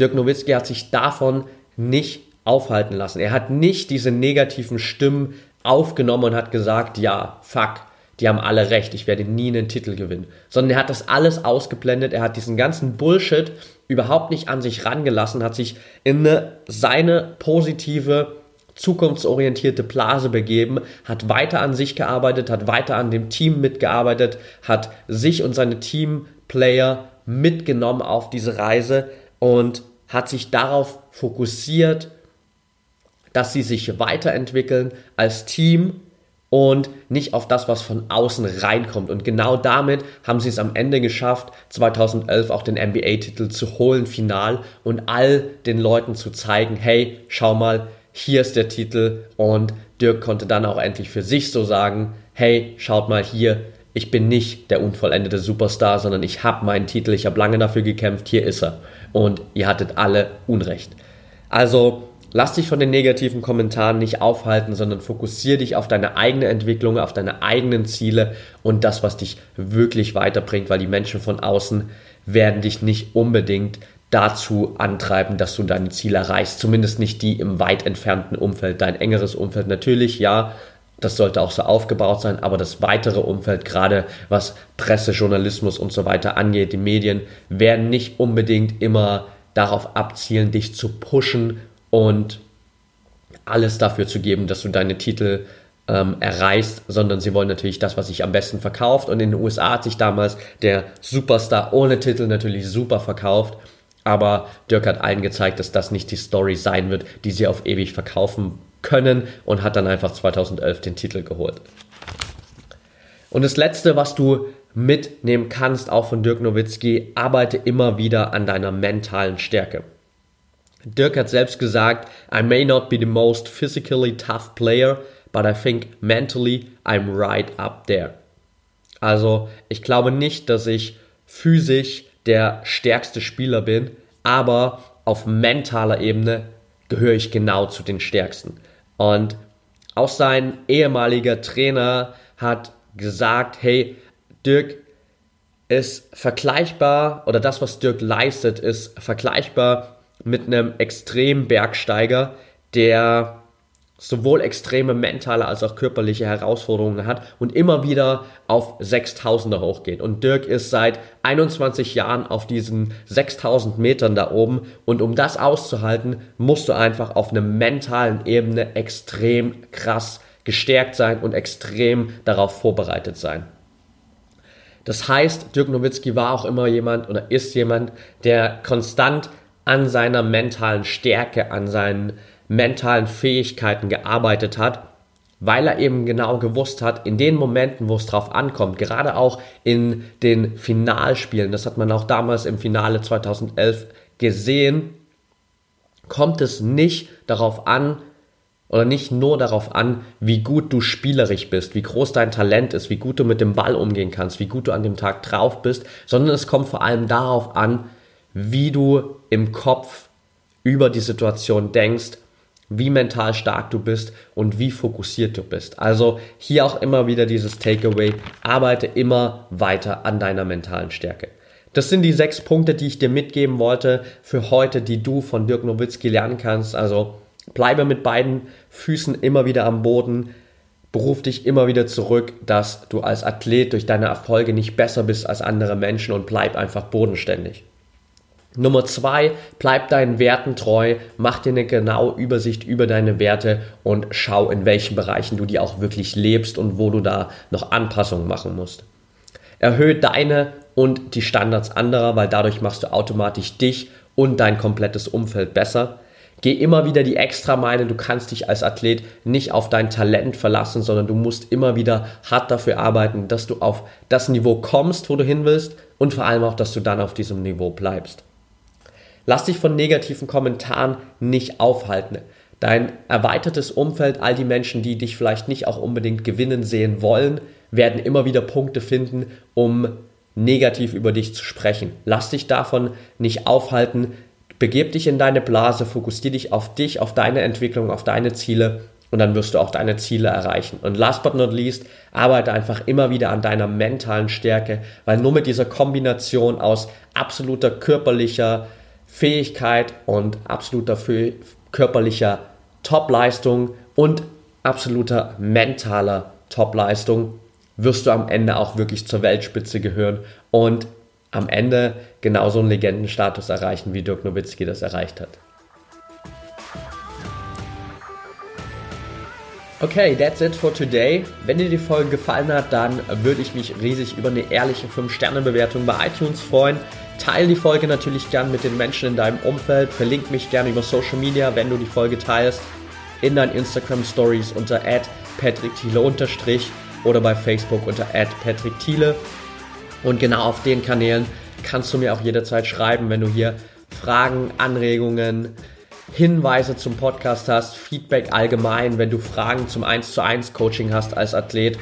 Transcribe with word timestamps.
Dirk 0.00 0.14
Nowitzki 0.14 0.52
hat 0.52 0.66
sich 0.66 0.90
davon 0.90 1.44
nicht 1.76 2.22
aufhalten 2.44 2.94
lassen. 2.94 3.20
Er 3.20 3.32
hat 3.32 3.50
nicht 3.50 3.90
diese 3.90 4.10
negativen 4.10 4.78
Stimmen 4.78 5.34
aufgenommen 5.62 6.24
und 6.24 6.34
hat 6.34 6.50
gesagt, 6.50 6.98
ja, 6.98 7.38
fuck, 7.42 7.80
die 8.20 8.28
haben 8.28 8.38
alle 8.38 8.70
recht, 8.70 8.94
ich 8.94 9.06
werde 9.06 9.24
nie 9.24 9.48
einen 9.48 9.68
Titel 9.68 9.96
gewinnen. 9.96 10.26
Sondern 10.48 10.72
er 10.72 10.78
hat 10.78 10.90
das 10.90 11.08
alles 11.08 11.44
ausgeblendet, 11.44 12.12
er 12.12 12.22
hat 12.22 12.36
diesen 12.36 12.56
ganzen 12.56 12.96
Bullshit 12.96 13.52
überhaupt 13.88 14.30
nicht 14.30 14.48
an 14.48 14.62
sich 14.62 14.84
rangelassen, 14.84 15.42
hat 15.42 15.54
sich 15.54 15.76
in 16.04 16.26
eine, 16.26 16.58
seine 16.68 17.34
positive, 17.38 18.36
zukunftsorientierte 18.74 19.82
Blase 19.82 20.28
begeben, 20.28 20.80
hat 21.04 21.28
weiter 21.28 21.60
an 21.60 21.74
sich 21.74 21.94
gearbeitet, 21.94 22.50
hat 22.50 22.66
weiter 22.66 22.96
an 22.96 23.10
dem 23.10 23.30
Team 23.30 23.60
mitgearbeitet, 23.60 24.38
hat 24.62 24.90
sich 25.08 25.42
und 25.42 25.54
seine 25.54 25.80
Teamplayer 25.80 27.08
mitgenommen 27.26 28.02
auf 28.02 28.30
diese 28.30 28.58
Reise 28.58 29.10
und 29.38 29.82
hat 30.08 30.28
sich 30.28 30.50
darauf 30.50 30.98
fokussiert, 31.10 32.10
dass 33.32 33.52
sie 33.52 33.62
sich 33.62 33.98
weiterentwickeln 33.98 34.92
als 35.16 35.44
Team 35.44 36.00
und 36.50 36.88
nicht 37.08 37.34
auf 37.34 37.48
das, 37.48 37.66
was 37.66 37.82
von 37.82 38.04
außen 38.10 38.44
reinkommt. 38.44 39.10
Und 39.10 39.24
genau 39.24 39.56
damit 39.56 40.04
haben 40.22 40.38
sie 40.38 40.48
es 40.48 40.60
am 40.60 40.76
Ende 40.76 41.00
geschafft, 41.00 41.52
2011 41.70 42.50
auch 42.50 42.62
den 42.62 42.76
NBA-Titel 42.76 43.48
zu 43.48 43.78
holen, 43.78 44.06
final 44.06 44.60
und 44.84 45.08
all 45.08 45.42
den 45.66 45.80
Leuten 45.80 46.14
zu 46.14 46.30
zeigen, 46.30 46.76
hey, 46.76 47.18
schau 47.26 47.56
mal, 47.56 47.88
hier 48.16 48.40
ist 48.40 48.54
der 48.54 48.68
Titel 48.68 49.24
und 49.36 49.74
Dirk 50.00 50.20
konnte 50.20 50.46
dann 50.46 50.64
auch 50.64 50.78
endlich 50.78 51.10
für 51.10 51.22
sich 51.22 51.50
so 51.50 51.64
sagen, 51.64 52.14
hey, 52.32 52.74
schaut 52.76 53.08
mal 53.08 53.24
hier, 53.24 53.62
ich 53.92 54.12
bin 54.12 54.28
nicht 54.28 54.70
der 54.70 54.82
unvollendete 54.82 55.38
Superstar, 55.38 55.98
sondern 55.98 56.22
ich 56.22 56.44
habe 56.44 56.64
meinen 56.64 56.86
Titel, 56.86 57.12
ich 57.12 57.26
habe 57.26 57.38
lange 57.38 57.58
dafür 57.58 57.82
gekämpft, 57.82 58.28
hier 58.28 58.46
ist 58.46 58.62
er. 58.62 58.78
Und 59.12 59.42
ihr 59.54 59.66
hattet 59.66 59.98
alle 59.98 60.30
Unrecht. 60.46 60.92
Also 61.48 62.04
Lass 62.36 62.54
dich 62.54 62.66
von 62.66 62.80
den 62.80 62.90
negativen 62.90 63.42
Kommentaren 63.42 63.98
nicht 63.98 64.20
aufhalten, 64.20 64.74
sondern 64.74 65.00
fokussiere 65.00 65.58
dich 65.58 65.76
auf 65.76 65.86
deine 65.86 66.16
eigene 66.16 66.46
Entwicklung, 66.46 66.98
auf 66.98 67.12
deine 67.12 67.42
eigenen 67.42 67.84
Ziele 67.84 68.34
und 68.64 68.82
das, 68.82 69.04
was 69.04 69.16
dich 69.16 69.36
wirklich 69.56 70.16
weiterbringt, 70.16 70.68
weil 70.68 70.80
die 70.80 70.88
Menschen 70.88 71.20
von 71.20 71.38
außen 71.38 71.90
werden 72.26 72.60
dich 72.60 72.82
nicht 72.82 73.14
unbedingt 73.14 73.78
dazu 74.14 74.76
antreiben, 74.78 75.38
dass 75.38 75.56
du 75.56 75.64
deine 75.64 75.88
Ziele 75.88 76.18
erreichst. 76.18 76.60
Zumindest 76.60 77.00
nicht 77.00 77.20
die 77.20 77.40
im 77.40 77.58
weit 77.58 77.84
entfernten 77.84 78.36
Umfeld. 78.36 78.80
Dein 78.80 78.94
engeres 79.00 79.34
Umfeld 79.34 79.66
natürlich, 79.66 80.20
ja, 80.20 80.52
das 81.00 81.16
sollte 81.16 81.40
auch 81.40 81.50
so 81.50 81.62
aufgebaut 81.62 82.22
sein, 82.22 82.40
aber 82.40 82.56
das 82.56 82.80
weitere 82.80 83.18
Umfeld, 83.18 83.64
gerade 83.64 84.04
was 84.28 84.54
Presse, 84.76 85.10
Journalismus 85.10 85.78
und 85.78 85.92
so 85.92 86.04
weiter 86.04 86.36
angeht, 86.36 86.72
die 86.72 86.76
Medien, 86.76 87.22
werden 87.48 87.90
nicht 87.90 88.20
unbedingt 88.20 88.80
immer 88.80 89.26
darauf 89.52 89.96
abzielen, 89.96 90.52
dich 90.52 90.76
zu 90.76 90.90
pushen 90.90 91.60
und 91.90 92.38
alles 93.44 93.78
dafür 93.78 94.06
zu 94.06 94.20
geben, 94.20 94.46
dass 94.46 94.62
du 94.62 94.68
deine 94.68 94.96
Titel 94.96 95.44
ähm, 95.88 96.16
erreichst, 96.20 96.82
sondern 96.86 97.20
sie 97.20 97.34
wollen 97.34 97.48
natürlich 97.48 97.80
das, 97.80 97.96
was 97.96 98.06
sich 98.06 98.22
am 98.22 98.30
besten 98.30 98.60
verkauft. 98.60 99.08
Und 99.08 99.20
in 99.20 99.32
den 99.32 99.40
USA 99.40 99.72
hat 99.72 99.84
sich 99.84 99.96
damals 99.96 100.36
der 100.62 100.84
Superstar 101.00 101.72
ohne 101.72 101.98
Titel 101.98 102.28
natürlich 102.28 102.68
super 102.68 103.00
verkauft. 103.00 103.58
Aber 104.04 104.48
Dirk 104.70 104.86
hat 104.86 105.00
allen 105.00 105.22
gezeigt, 105.22 105.58
dass 105.58 105.72
das 105.72 105.90
nicht 105.90 106.10
die 106.10 106.16
Story 106.16 106.56
sein 106.56 106.90
wird, 106.90 107.06
die 107.24 107.30
sie 107.30 107.46
auf 107.46 107.64
ewig 107.64 107.92
verkaufen 107.92 108.58
können 108.82 109.26
und 109.46 109.62
hat 109.62 109.76
dann 109.76 109.86
einfach 109.86 110.12
2011 110.12 110.80
den 110.82 110.94
Titel 110.94 111.22
geholt. 111.22 111.60
Und 113.30 113.42
das 113.42 113.56
Letzte, 113.56 113.96
was 113.96 114.14
du 114.14 114.46
mitnehmen 114.74 115.48
kannst, 115.48 115.90
auch 115.90 116.08
von 116.08 116.22
Dirk 116.22 116.40
Nowitzki, 116.40 117.12
arbeite 117.14 117.56
immer 117.56 117.96
wieder 117.96 118.34
an 118.34 118.46
deiner 118.46 118.70
mentalen 118.72 119.38
Stärke. 119.38 119.84
Dirk 120.84 121.16
hat 121.16 121.30
selbst 121.30 121.58
gesagt, 121.58 122.10
I 122.32 122.42
may 122.42 122.64
not 122.64 122.90
be 122.90 122.98
the 122.98 123.06
most 123.06 123.48
physically 123.48 124.16
tough 124.16 124.54
player, 124.54 124.98
but 125.32 125.46
I 125.46 125.54
think 125.54 125.88
mentally 126.00 126.66
I'm 126.84 127.16
right 127.16 127.58
up 127.58 127.86
there. 127.86 128.14
Also, 129.00 129.48
ich 129.68 129.82
glaube 129.82 130.10
nicht, 130.10 130.50
dass 130.50 130.66
ich 130.66 130.98
physisch 131.26 132.04
der 132.26 132.60
stärkste 132.64 133.20
Spieler 133.20 133.62
bin, 133.62 133.90
aber 134.22 134.82
auf 135.04 135.26
mentaler 135.26 136.00
Ebene 136.00 136.46
gehöre 136.88 137.14
ich 137.14 137.30
genau 137.30 137.66
zu 137.66 137.82
den 137.82 138.00
stärksten. 138.00 138.58
Und 138.96 139.36
auch 139.94 140.08
sein 140.08 140.58
ehemaliger 140.68 141.40
Trainer 141.40 142.14
hat 142.36 142.72
gesagt, 142.96 143.58
hey, 143.60 143.96
Dirk 144.44 144.76
ist 145.68 146.08
vergleichbar 146.16 147.24
oder 147.26 147.40
das, 147.40 147.62
was 147.62 147.78
Dirk 147.78 148.00
leistet, 148.00 148.58
ist 148.58 148.98
vergleichbar 149.00 149.96
mit 150.22 150.46
einem 150.46 150.74
Extrembergsteiger, 150.78 152.34
der 152.74 153.42
sowohl 153.96 154.40
extreme 154.40 154.92
mentale 154.92 155.46
als 155.46 155.62
auch 155.62 155.76
körperliche 155.76 156.26
Herausforderungen 156.26 157.06
hat 157.06 157.22
und 157.38 157.54
immer 157.54 157.84
wieder 157.84 158.24
auf 158.48 158.80
6000er 158.80 159.60
hochgeht. 159.60 160.02
Und 160.02 160.24
Dirk 160.24 160.46
ist 160.46 160.70
seit 160.70 160.98
21 161.22 161.94
Jahren 161.94 162.26
auf 162.26 162.46
diesen 162.46 162.92
6000 163.06 163.78
Metern 163.78 164.14
da 164.14 164.32
oben 164.32 164.62
und 164.84 165.00
um 165.00 165.14
das 165.14 165.36
auszuhalten, 165.36 166.22
musst 166.38 166.68
du 166.68 166.72
einfach 166.72 167.14
auf 167.14 167.30
einer 167.30 167.40
mentalen 167.40 168.26
Ebene 168.26 168.74
extrem 168.74 169.70
krass 169.70 170.20
gestärkt 170.42 170.96
sein 170.96 171.20
und 171.20 171.32
extrem 171.32 172.10
darauf 172.24 172.60
vorbereitet 172.60 173.16
sein. 173.16 173.44
Das 174.84 175.08
heißt, 175.08 175.56
Dirk 175.56 175.68
Nowitzki 175.68 176.14
war 176.14 176.32
auch 176.32 176.44
immer 176.44 176.66
jemand 176.66 177.08
oder 177.08 177.30
ist 177.30 177.54
jemand, 177.54 177.92
der 178.24 178.60
konstant 178.66 179.30
an 179.64 179.88
seiner 179.88 180.22
mentalen 180.22 180.84
Stärke, 180.84 181.50
an 181.50 181.68
seinen 181.68 182.18
mentalen 182.48 183.06
Fähigkeiten 183.06 183.88
gearbeitet 183.88 184.58
hat, 184.58 184.88
weil 185.40 185.66
er 185.66 185.78
eben 185.78 186.06
genau 186.06 186.38
gewusst 186.38 186.82
hat, 186.82 187.06
in 187.06 187.18
den 187.18 187.34
Momenten, 187.34 187.88
wo 187.88 187.96
es 187.96 188.06
drauf 188.06 188.34
ankommt, 188.34 188.78
gerade 188.78 189.16
auch 189.16 189.40
in 189.62 190.04
den 190.22 190.56
Finalspielen, 190.56 191.52
das 191.52 191.66
hat 191.66 191.76
man 191.76 191.92
auch 191.92 192.04
damals 192.04 192.46
im 192.46 192.58
Finale 192.58 193.00
2011 193.00 193.86
gesehen, 194.18 194.94
kommt 196.08 196.40
es 196.40 196.60
nicht 196.60 197.08
darauf 197.26 197.66
an, 197.66 197.98
oder 198.68 198.84
nicht 198.84 199.12
nur 199.12 199.38
darauf 199.38 199.74
an, 199.74 200.00
wie 200.18 200.42
gut 200.42 200.72
du 200.72 200.80
spielerisch 200.80 201.48
bist, 201.48 201.74
wie 201.74 201.82
groß 201.82 202.12
dein 202.12 202.32
Talent 202.32 202.74
ist, 202.74 202.90
wie 202.90 202.96
gut 202.96 203.20
du 203.20 203.24
mit 203.24 203.40
dem 203.40 203.52
Ball 203.52 203.76
umgehen 203.76 204.10
kannst, 204.10 204.40
wie 204.40 204.46
gut 204.46 204.66
du 204.66 204.72
an 204.72 204.82
dem 204.82 204.96
Tag 204.96 205.22
drauf 205.22 205.62
bist, 205.62 205.84
sondern 206.06 206.34
es 206.34 206.46
kommt 206.46 206.68
vor 206.68 206.82
allem 206.82 207.06
darauf 207.06 207.54
an, 207.54 207.90
wie 208.32 208.72
du 208.72 209.16
im 209.30 209.52
Kopf 209.52 210.08
über 210.64 210.90
die 210.90 211.00
Situation 211.00 211.70
denkst 211.70 212.18
wie 212.68 212.90
mental 212.90 213.34
stark 213.34 213.70
du 213.70 213.78
bist 213.78 214.12
und 214.34 214.58
wie 214.58 214.70
fokussiert 214.70 215.36
du 215.36 215.42
bist. 215.42 215.78
Also 215.78 216.18
hier 216.38 216.64
auch 216.64 216.80
immer 216.80 217.06
wieder 217.06 217.26
dieses 217.26 217.58
Takeaway, 217.58 218.14
arbeite 218.42 218.86
immer 218.86 219.46
weiter 219.50 220.06
an 220.06 220.18
deiner 220.18 220.44
mentalen 220.44 220.90
Stärke. 220.90 221.28
Das 221.72 221.88
sind 221.88 222.02
die 222.02 222.12
sechs 222.12 222.40
Punkte, 222.40 222.74
die 222.74 222.86
ich 222.86 222.98
dir 222.98 223.08
mitgeben 223.08 223.58
wollte 223.58 224.04
für 224.22 224.50
heute, 224.50 224.80
die 224.80 225.02
du 225.02 225.20
von 225.20 225.46
Dirk 225.46 225.64
Nowitzki 225.64 226.08
lernen 226.08 226.38
kannst. 226.38 226.76
Also 226.76 227.16
bleibe 227.52 227.84
mit 227.84 228.02
beiden 228.02 228.42
Füßen 228.70 229.16
immer 229.20 229.44
wieder 229.44 229.66
am 229.66 229.82
Boden, 229.82 230.30
beruf 230.92 231.22
dich 231.22 231.44
immer 231.44 231.66
wieder 231.66 231.88
zurück, 231.88 232.32
dass 232.46 232.88
du 232.88 233.00
als 233.00 233.24
Athlet 233.24 233.72
durch 233.72 233.86
deine 233.86 234.06
Erfolge 234.06 234.52
nicht 234.52 234.76
besser 234.76 235.02
bist 235.02 235.28
als 235.28 235.42
andere 235.42 235.74
Menschen 235.74 236.14
und 236.14 236.26
bleib 236.26 236.54
einfach 236.54 236.84
bodenständig. 236.84 237.64
Nummer 238.56 238.84
zwei, 238.84 239.32
bleib 239.58 239.88
deinen 239.88 240.20
Werten 240.20 240.54
treu, 240.54 240.94
mach 241.16 241.40
dir 241.40 241.50
eine 241.50 241.66
genaue 241.66 242.14
Übersicht 242.16 242.62
über 242.62 242.86
deine 242.86 243.18
Werte 243.18 243.62
und 243.82 244.06
schau, 244.12 244.48
in 244.48 244.64
welchen 244.64 244.94
Bereichen 244.94 245.36
du 245.36 245.44
die 245.44 245.58
auch 245.58 245.80
wirklich 245.80 246.14
lebst 246.14 246.56
und 246.56 246.78
wo 246.78 246.90
du 246.90 247.00
da 247.00 247.30
noch 247.50 247.72
Anpassungen 247.72 248.28
machen 248.28 248.54
musst. 248.54 248.84
Erhöhe 249.58 249.96
deine 249.96 250.52
und 250.76 251.16
die 251.16 251.22
Standards 251.22 251.72
anderer, 251.72 252.14
weil 252.14 252.28
dadurch 252.28 252.60
machst 252.60 252.84
du 252.84 252.92
automatisch 252.92 253.58
dich 253.58 253.90
und 254.14 254.38
dein 254.38 254.56
komplettes 254.56 255.08
Umfeld 255.08 255.52
besser. 255.52 255.98
Geh 256.40 256.52
immer 256.52 256.84
wieder 256.84 257.02
die 257.02 257.16
Extrameile, 257.16 257.86
du 257.86 257.96
kannst 257.96 258.30
dich 258.30 258.48
als 258.48 258.62
Athlet 258.62 259.02
nicht 259.24 259.50
auf 259.50 259.68
dein 259.68 259.90
Talent 259.90 260.36
verlassen, 260.36 260.82
sondern 260.82 261.08
du 261.08 261.14
musst 261.14 261.50
immer 261.50 261.74
wieder 261.74 262.06
hart 262.30 262.52
dafür 262.52 262.78
arbeiten, 262.78 263.26
dass 263.26 263.48
du 263.48 263.56
auf 263.58 263.82
das 264.08 264.28
Niveau 264.28 264.56
kommst, 264.56 265.10
wo 265.10 265.16
du 265.16 265.24
hin 265.24 265.44
willst 265.44 265.74
und 265.98 266.14
vor 266.14 266.24
allem 266.24 266.44
auch, 266.44 266.54
dass 266.54 266.72
du 266.72 266.78
dann 266.78 267.00
auf 267.00 267.14
diesem 267.14 267.42
Niveau 267.42 267.70
bleibst. 267.70 268.22
Lass 269.26 269.44
dich 269.44 269.58
von 269.58 269.74
negativen 269.76 270.26
Kommentaren 270.26 270.96
nicht 271.20 271.60
aufhalten. 271.60 272.18
Dein 272.60 272.92
erweitertes 273.08 273.70
Umfeld, 273.70 274.20
all 274.20 274.34
die 274.34 274.44
Menschen, 274.44 274.82
die 274.82 274.96
dich 274.96 275.16
vielleicht 275.16 275.48
nicht 275.48 275.66
auch 275.66 275.78
unbedingt 275.78 276.24
gewinnen 276.24 276.62
sehen 276.62 277.02
wollen, 277.02 277.40
werden 277.70 278.00
immer 278.00 278.24
wieder 278.24 278.40
Punkte 278.40 278.80
finden, 278.80 279.26
um 279.54 279.88
negativ 280.34 280.94
über 280.94 281.12
dich 281.12 281.34
zu 281.34 281.44
sprechen. 281.44 281.92
Lass 282.04 282.30
dich 282.30 282.46
davon 282.46 282.90
nicht 283.18 283.46
aufhalten. 283.46 284.12
Begeb 284.58 284.92
dich 284.92 285.06
in 285.06 285.18
deine 285.18 285.40
Blase, 285.40 285.84
fokussiere 285.84 286.32
dich 286.32 286.52
auf 286.52 286.74
dich, 286.74 287.00
auf 287.00 287.14
deine 287.14 287.40
Entwicklung, 287.40 287.90
auf 287.90 288.04
deine 288.04 288.32
Ziele 288.32 288.82
und 289.10 289.18
dann 289.18 289.34
wirst 289.34 289.54
du 289.54 289.60
auch 289.60 289.70
deine 289.70 289.96
Ziele 289.96 290.28
erreichen. 290.28 290.80
Und 290.82 290.96
last 290.96 291.22
but 291.22 291.34
not 291.34 291.52
least, 291.52 291.86
arbeite 292.12 292.52
einfach 292.52 292.86
immer 292.86 293.10
wieder 293.10 293.30
an 293.30 293.42
deiner 293.42 293.68
mentalen 293.68 294.28
Stärke, 294.28 294.80
weil 295.04 295.18
nur 295.18 295.30
mit 295.30 295.46
dieser 295.46 295.64
Kombination 295.64 296.60
aus 296.60 296.88
absoluter 297.14 297.70
körperlicher, 297.70 298.66
Fähigkeit 299.14 299.94
und 300.06 300.38
absoluter 300.42 300.98
körperlicher 301.70 302.40
Topleistung 302.82 303.70
und 303.94 304.24
absoluter 304.64 305.36
mentaler 305.38 306.32
Topleistung 306.50 307.38
wirst 307.76 308.06
du 308.06 308.10
am 308.10 308.28
Ende 308.28 308.56
auch 308.56 308.76
wirklich 308.76 309.06
zur 309.06 309.22
Weltspitze 309.22 309.78
gehören 309.78 310.18
und 310.50 310.88
am 311.30 311.48
Ende 311.48 311.94
genauso 312.22 312.58
einen 312.58 312.70
Legendenstatus 312.70 313.50
erreichen, 313.50 313.94
wie 313.94 314.02
Dirk 314.02 314.24
Nowitzki 314.24 314.64
das 314.64 314.82
erreicht 314.82 315.20
hat. 315.20 315.28
Okay, 319.80 320.16
that's 320.16 320.40
it 320.40 320.56
for 320.56 320.74
today. 320.74 321.24
Wenn 321.46 321.58
dir 321.58 321.70
die 321.70 321.78
Folge 321.78 322.10
gefallen 322.10 322.52
hat, 322.52 322.72
dann 322.72 323.00
würde 323.22 323.42
ich 323.42 323.54
mich 323.54 323.74
riesig 323.80 324.18
über 324.18 324.30
eine 324.30 324.50
ehrliche 324.50 324.88
5-Sterne-Bewertung 324.88 325.86
bei 325.86 326.08
iTunes 326.08 326.40
freuen. 326.40 326.78
Teile 327.18 327.46
die 327.46 327.56
Folge 327.56 327.86
natürlich 327.86 328.30
gern 328.30 328.50
mit 328.50 328.64
den 328.64 328.76
Menschen 328.76 329.08
in 329.08 329.16
deinem 329.16 329.38
Umfeld. 329.38 329.92
Verlink 329.92 330.30
mich 330.30 330.50
gerne 330.50 330.70
über 330.70 330.82
Social 330.82 331.18
Media, 331.18 331.54
wenn 331.54 331.70
du 331.70 331.76
die 331.76 331.86
Folge 331.86 332.18
teilst, 332.18 332.60
in 333.22 333.36
deinen 333.36 333.52
Instagram 333.52 334.04
Stories 334.04 334.52
unter 334.52 334.80
patrickthiele 335.38 336.00
oder 337.04 337.20
bei 337.20 337.34
Facebook 337.34 337.86
unter 337.86 338.04
patrickthiele. 338.04 339.14
Und 340.02 340.20
genau 340.20 340.44
auf 340.44 340.62
den 340.62 340.84
Kanälen 340.84 341.26
kannst 341.62 341.92
du 341.94 341.98
mir 341.98 342.12
auch 342.12 342.20
jederzeit 342.20 342.66
schreiben, 342.66 343.08
wenn 343.08 343.20
du 343.20 343.28
hier 343.28 343.54
Fragen, 344.00 344.50
Anregungen, 344.58 345.54
Hinweise 346.12 346.76
zum 346.76 346.96
Podcast 346.96 347.48
hast, 347.48 347.76
Feedback 347.76 348.32
allgemein, 348.32 348.98
wenn 348.98 349.10
du 349.10 349.18
Fragen 349.18 349.68
zum 349.68 349.82
1 349.82 350.12
zu 350.12 350.20
1 350.20 350.52
Coaching 350.52 350.92
hast 350.92 351.16
als 351.16 351.34
Athlet. 351.34 351.78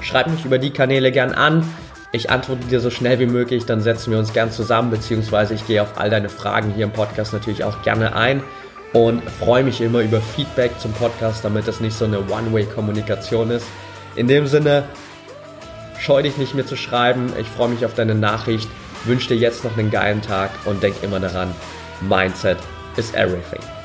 Schreib 0.00 0.28
mich 0.28 0.44
über 0.44 0.58
die 0.58 0.70
Kanäle 0.70 1.10
gern 1.10 1.32
an. 1.32 1.68
Ich 2.14 2.30
antworte 2.30 2.68
dir 2.68 2.78
so 2.78 2.90
schnell 2.90 3.18
wie 3.18 3.26
möglich, 3.26 3.66
dann 3.66 3.80
setzen 3.80 4.12
wir 4.12 4.20
uns 4.20 4.32
gern 4.32 4.52
zusammen, 4.52 4.88
beziehungsweise 4.88 5.52
ich 5.52 5.66
gehe 5.66 5.82
auf 5.82 5.98
all 5.98 6.10
deine 6.10 6.28
Fragen 6.28 6.72
hier 6.72 6.84
im 6.84 6.92
Podcast 6.92 7.32
natürlich 7.32 7.64
auch 7.64 7.82
gerne 7.82 8.14
ein. 8.14 8.40
und 8.92 9.28
freue 9.28 9.64
mich 9.64 9.80
immer 9.80 9.98
über 10.02 10.20
Feedback 10.20 10.78
zum 10.78 10.92
Podcast, 10.92 11.44
damit 11.44 11.66
das 11.66 11.80
nicht 11.80 11.96
so 11.96 12.04
eine 12.04 12.20
One-Way-Kommunikation 12.20 13.50
ist. 13.50 13.66
In 14.14 14.28
dem 14.28 14.46
Sinne, 14.46 14.84
scheu 15.98 16.22
dich 16.22 16.36
nicht 16.36 16.54
mehr 16.54 16.64
zu 16.64 16.76
schreiben. 16.76 17.32
Ich 17.40 17.48
freue 17.48 17.70
mich 17.70 17.84
auf 17.84 17.94
deine 17.94 18.14
Nachricht, 18.14 18.68
wünsche 19.02 19.30
dir 19.30 19.36
jetzt 19.36 19.64
noch 19.64 19.76
einen 19.76 19.90
geilen 19.90 20.22
Tag 20.22 20.50
und 20.66 20.84
denk 20.84 21.02
immer 21.02 21.18
daran, 21.18 21.52
Mindset 22.02 22.58
is 22.96 23.12
everything. 23.14 23.83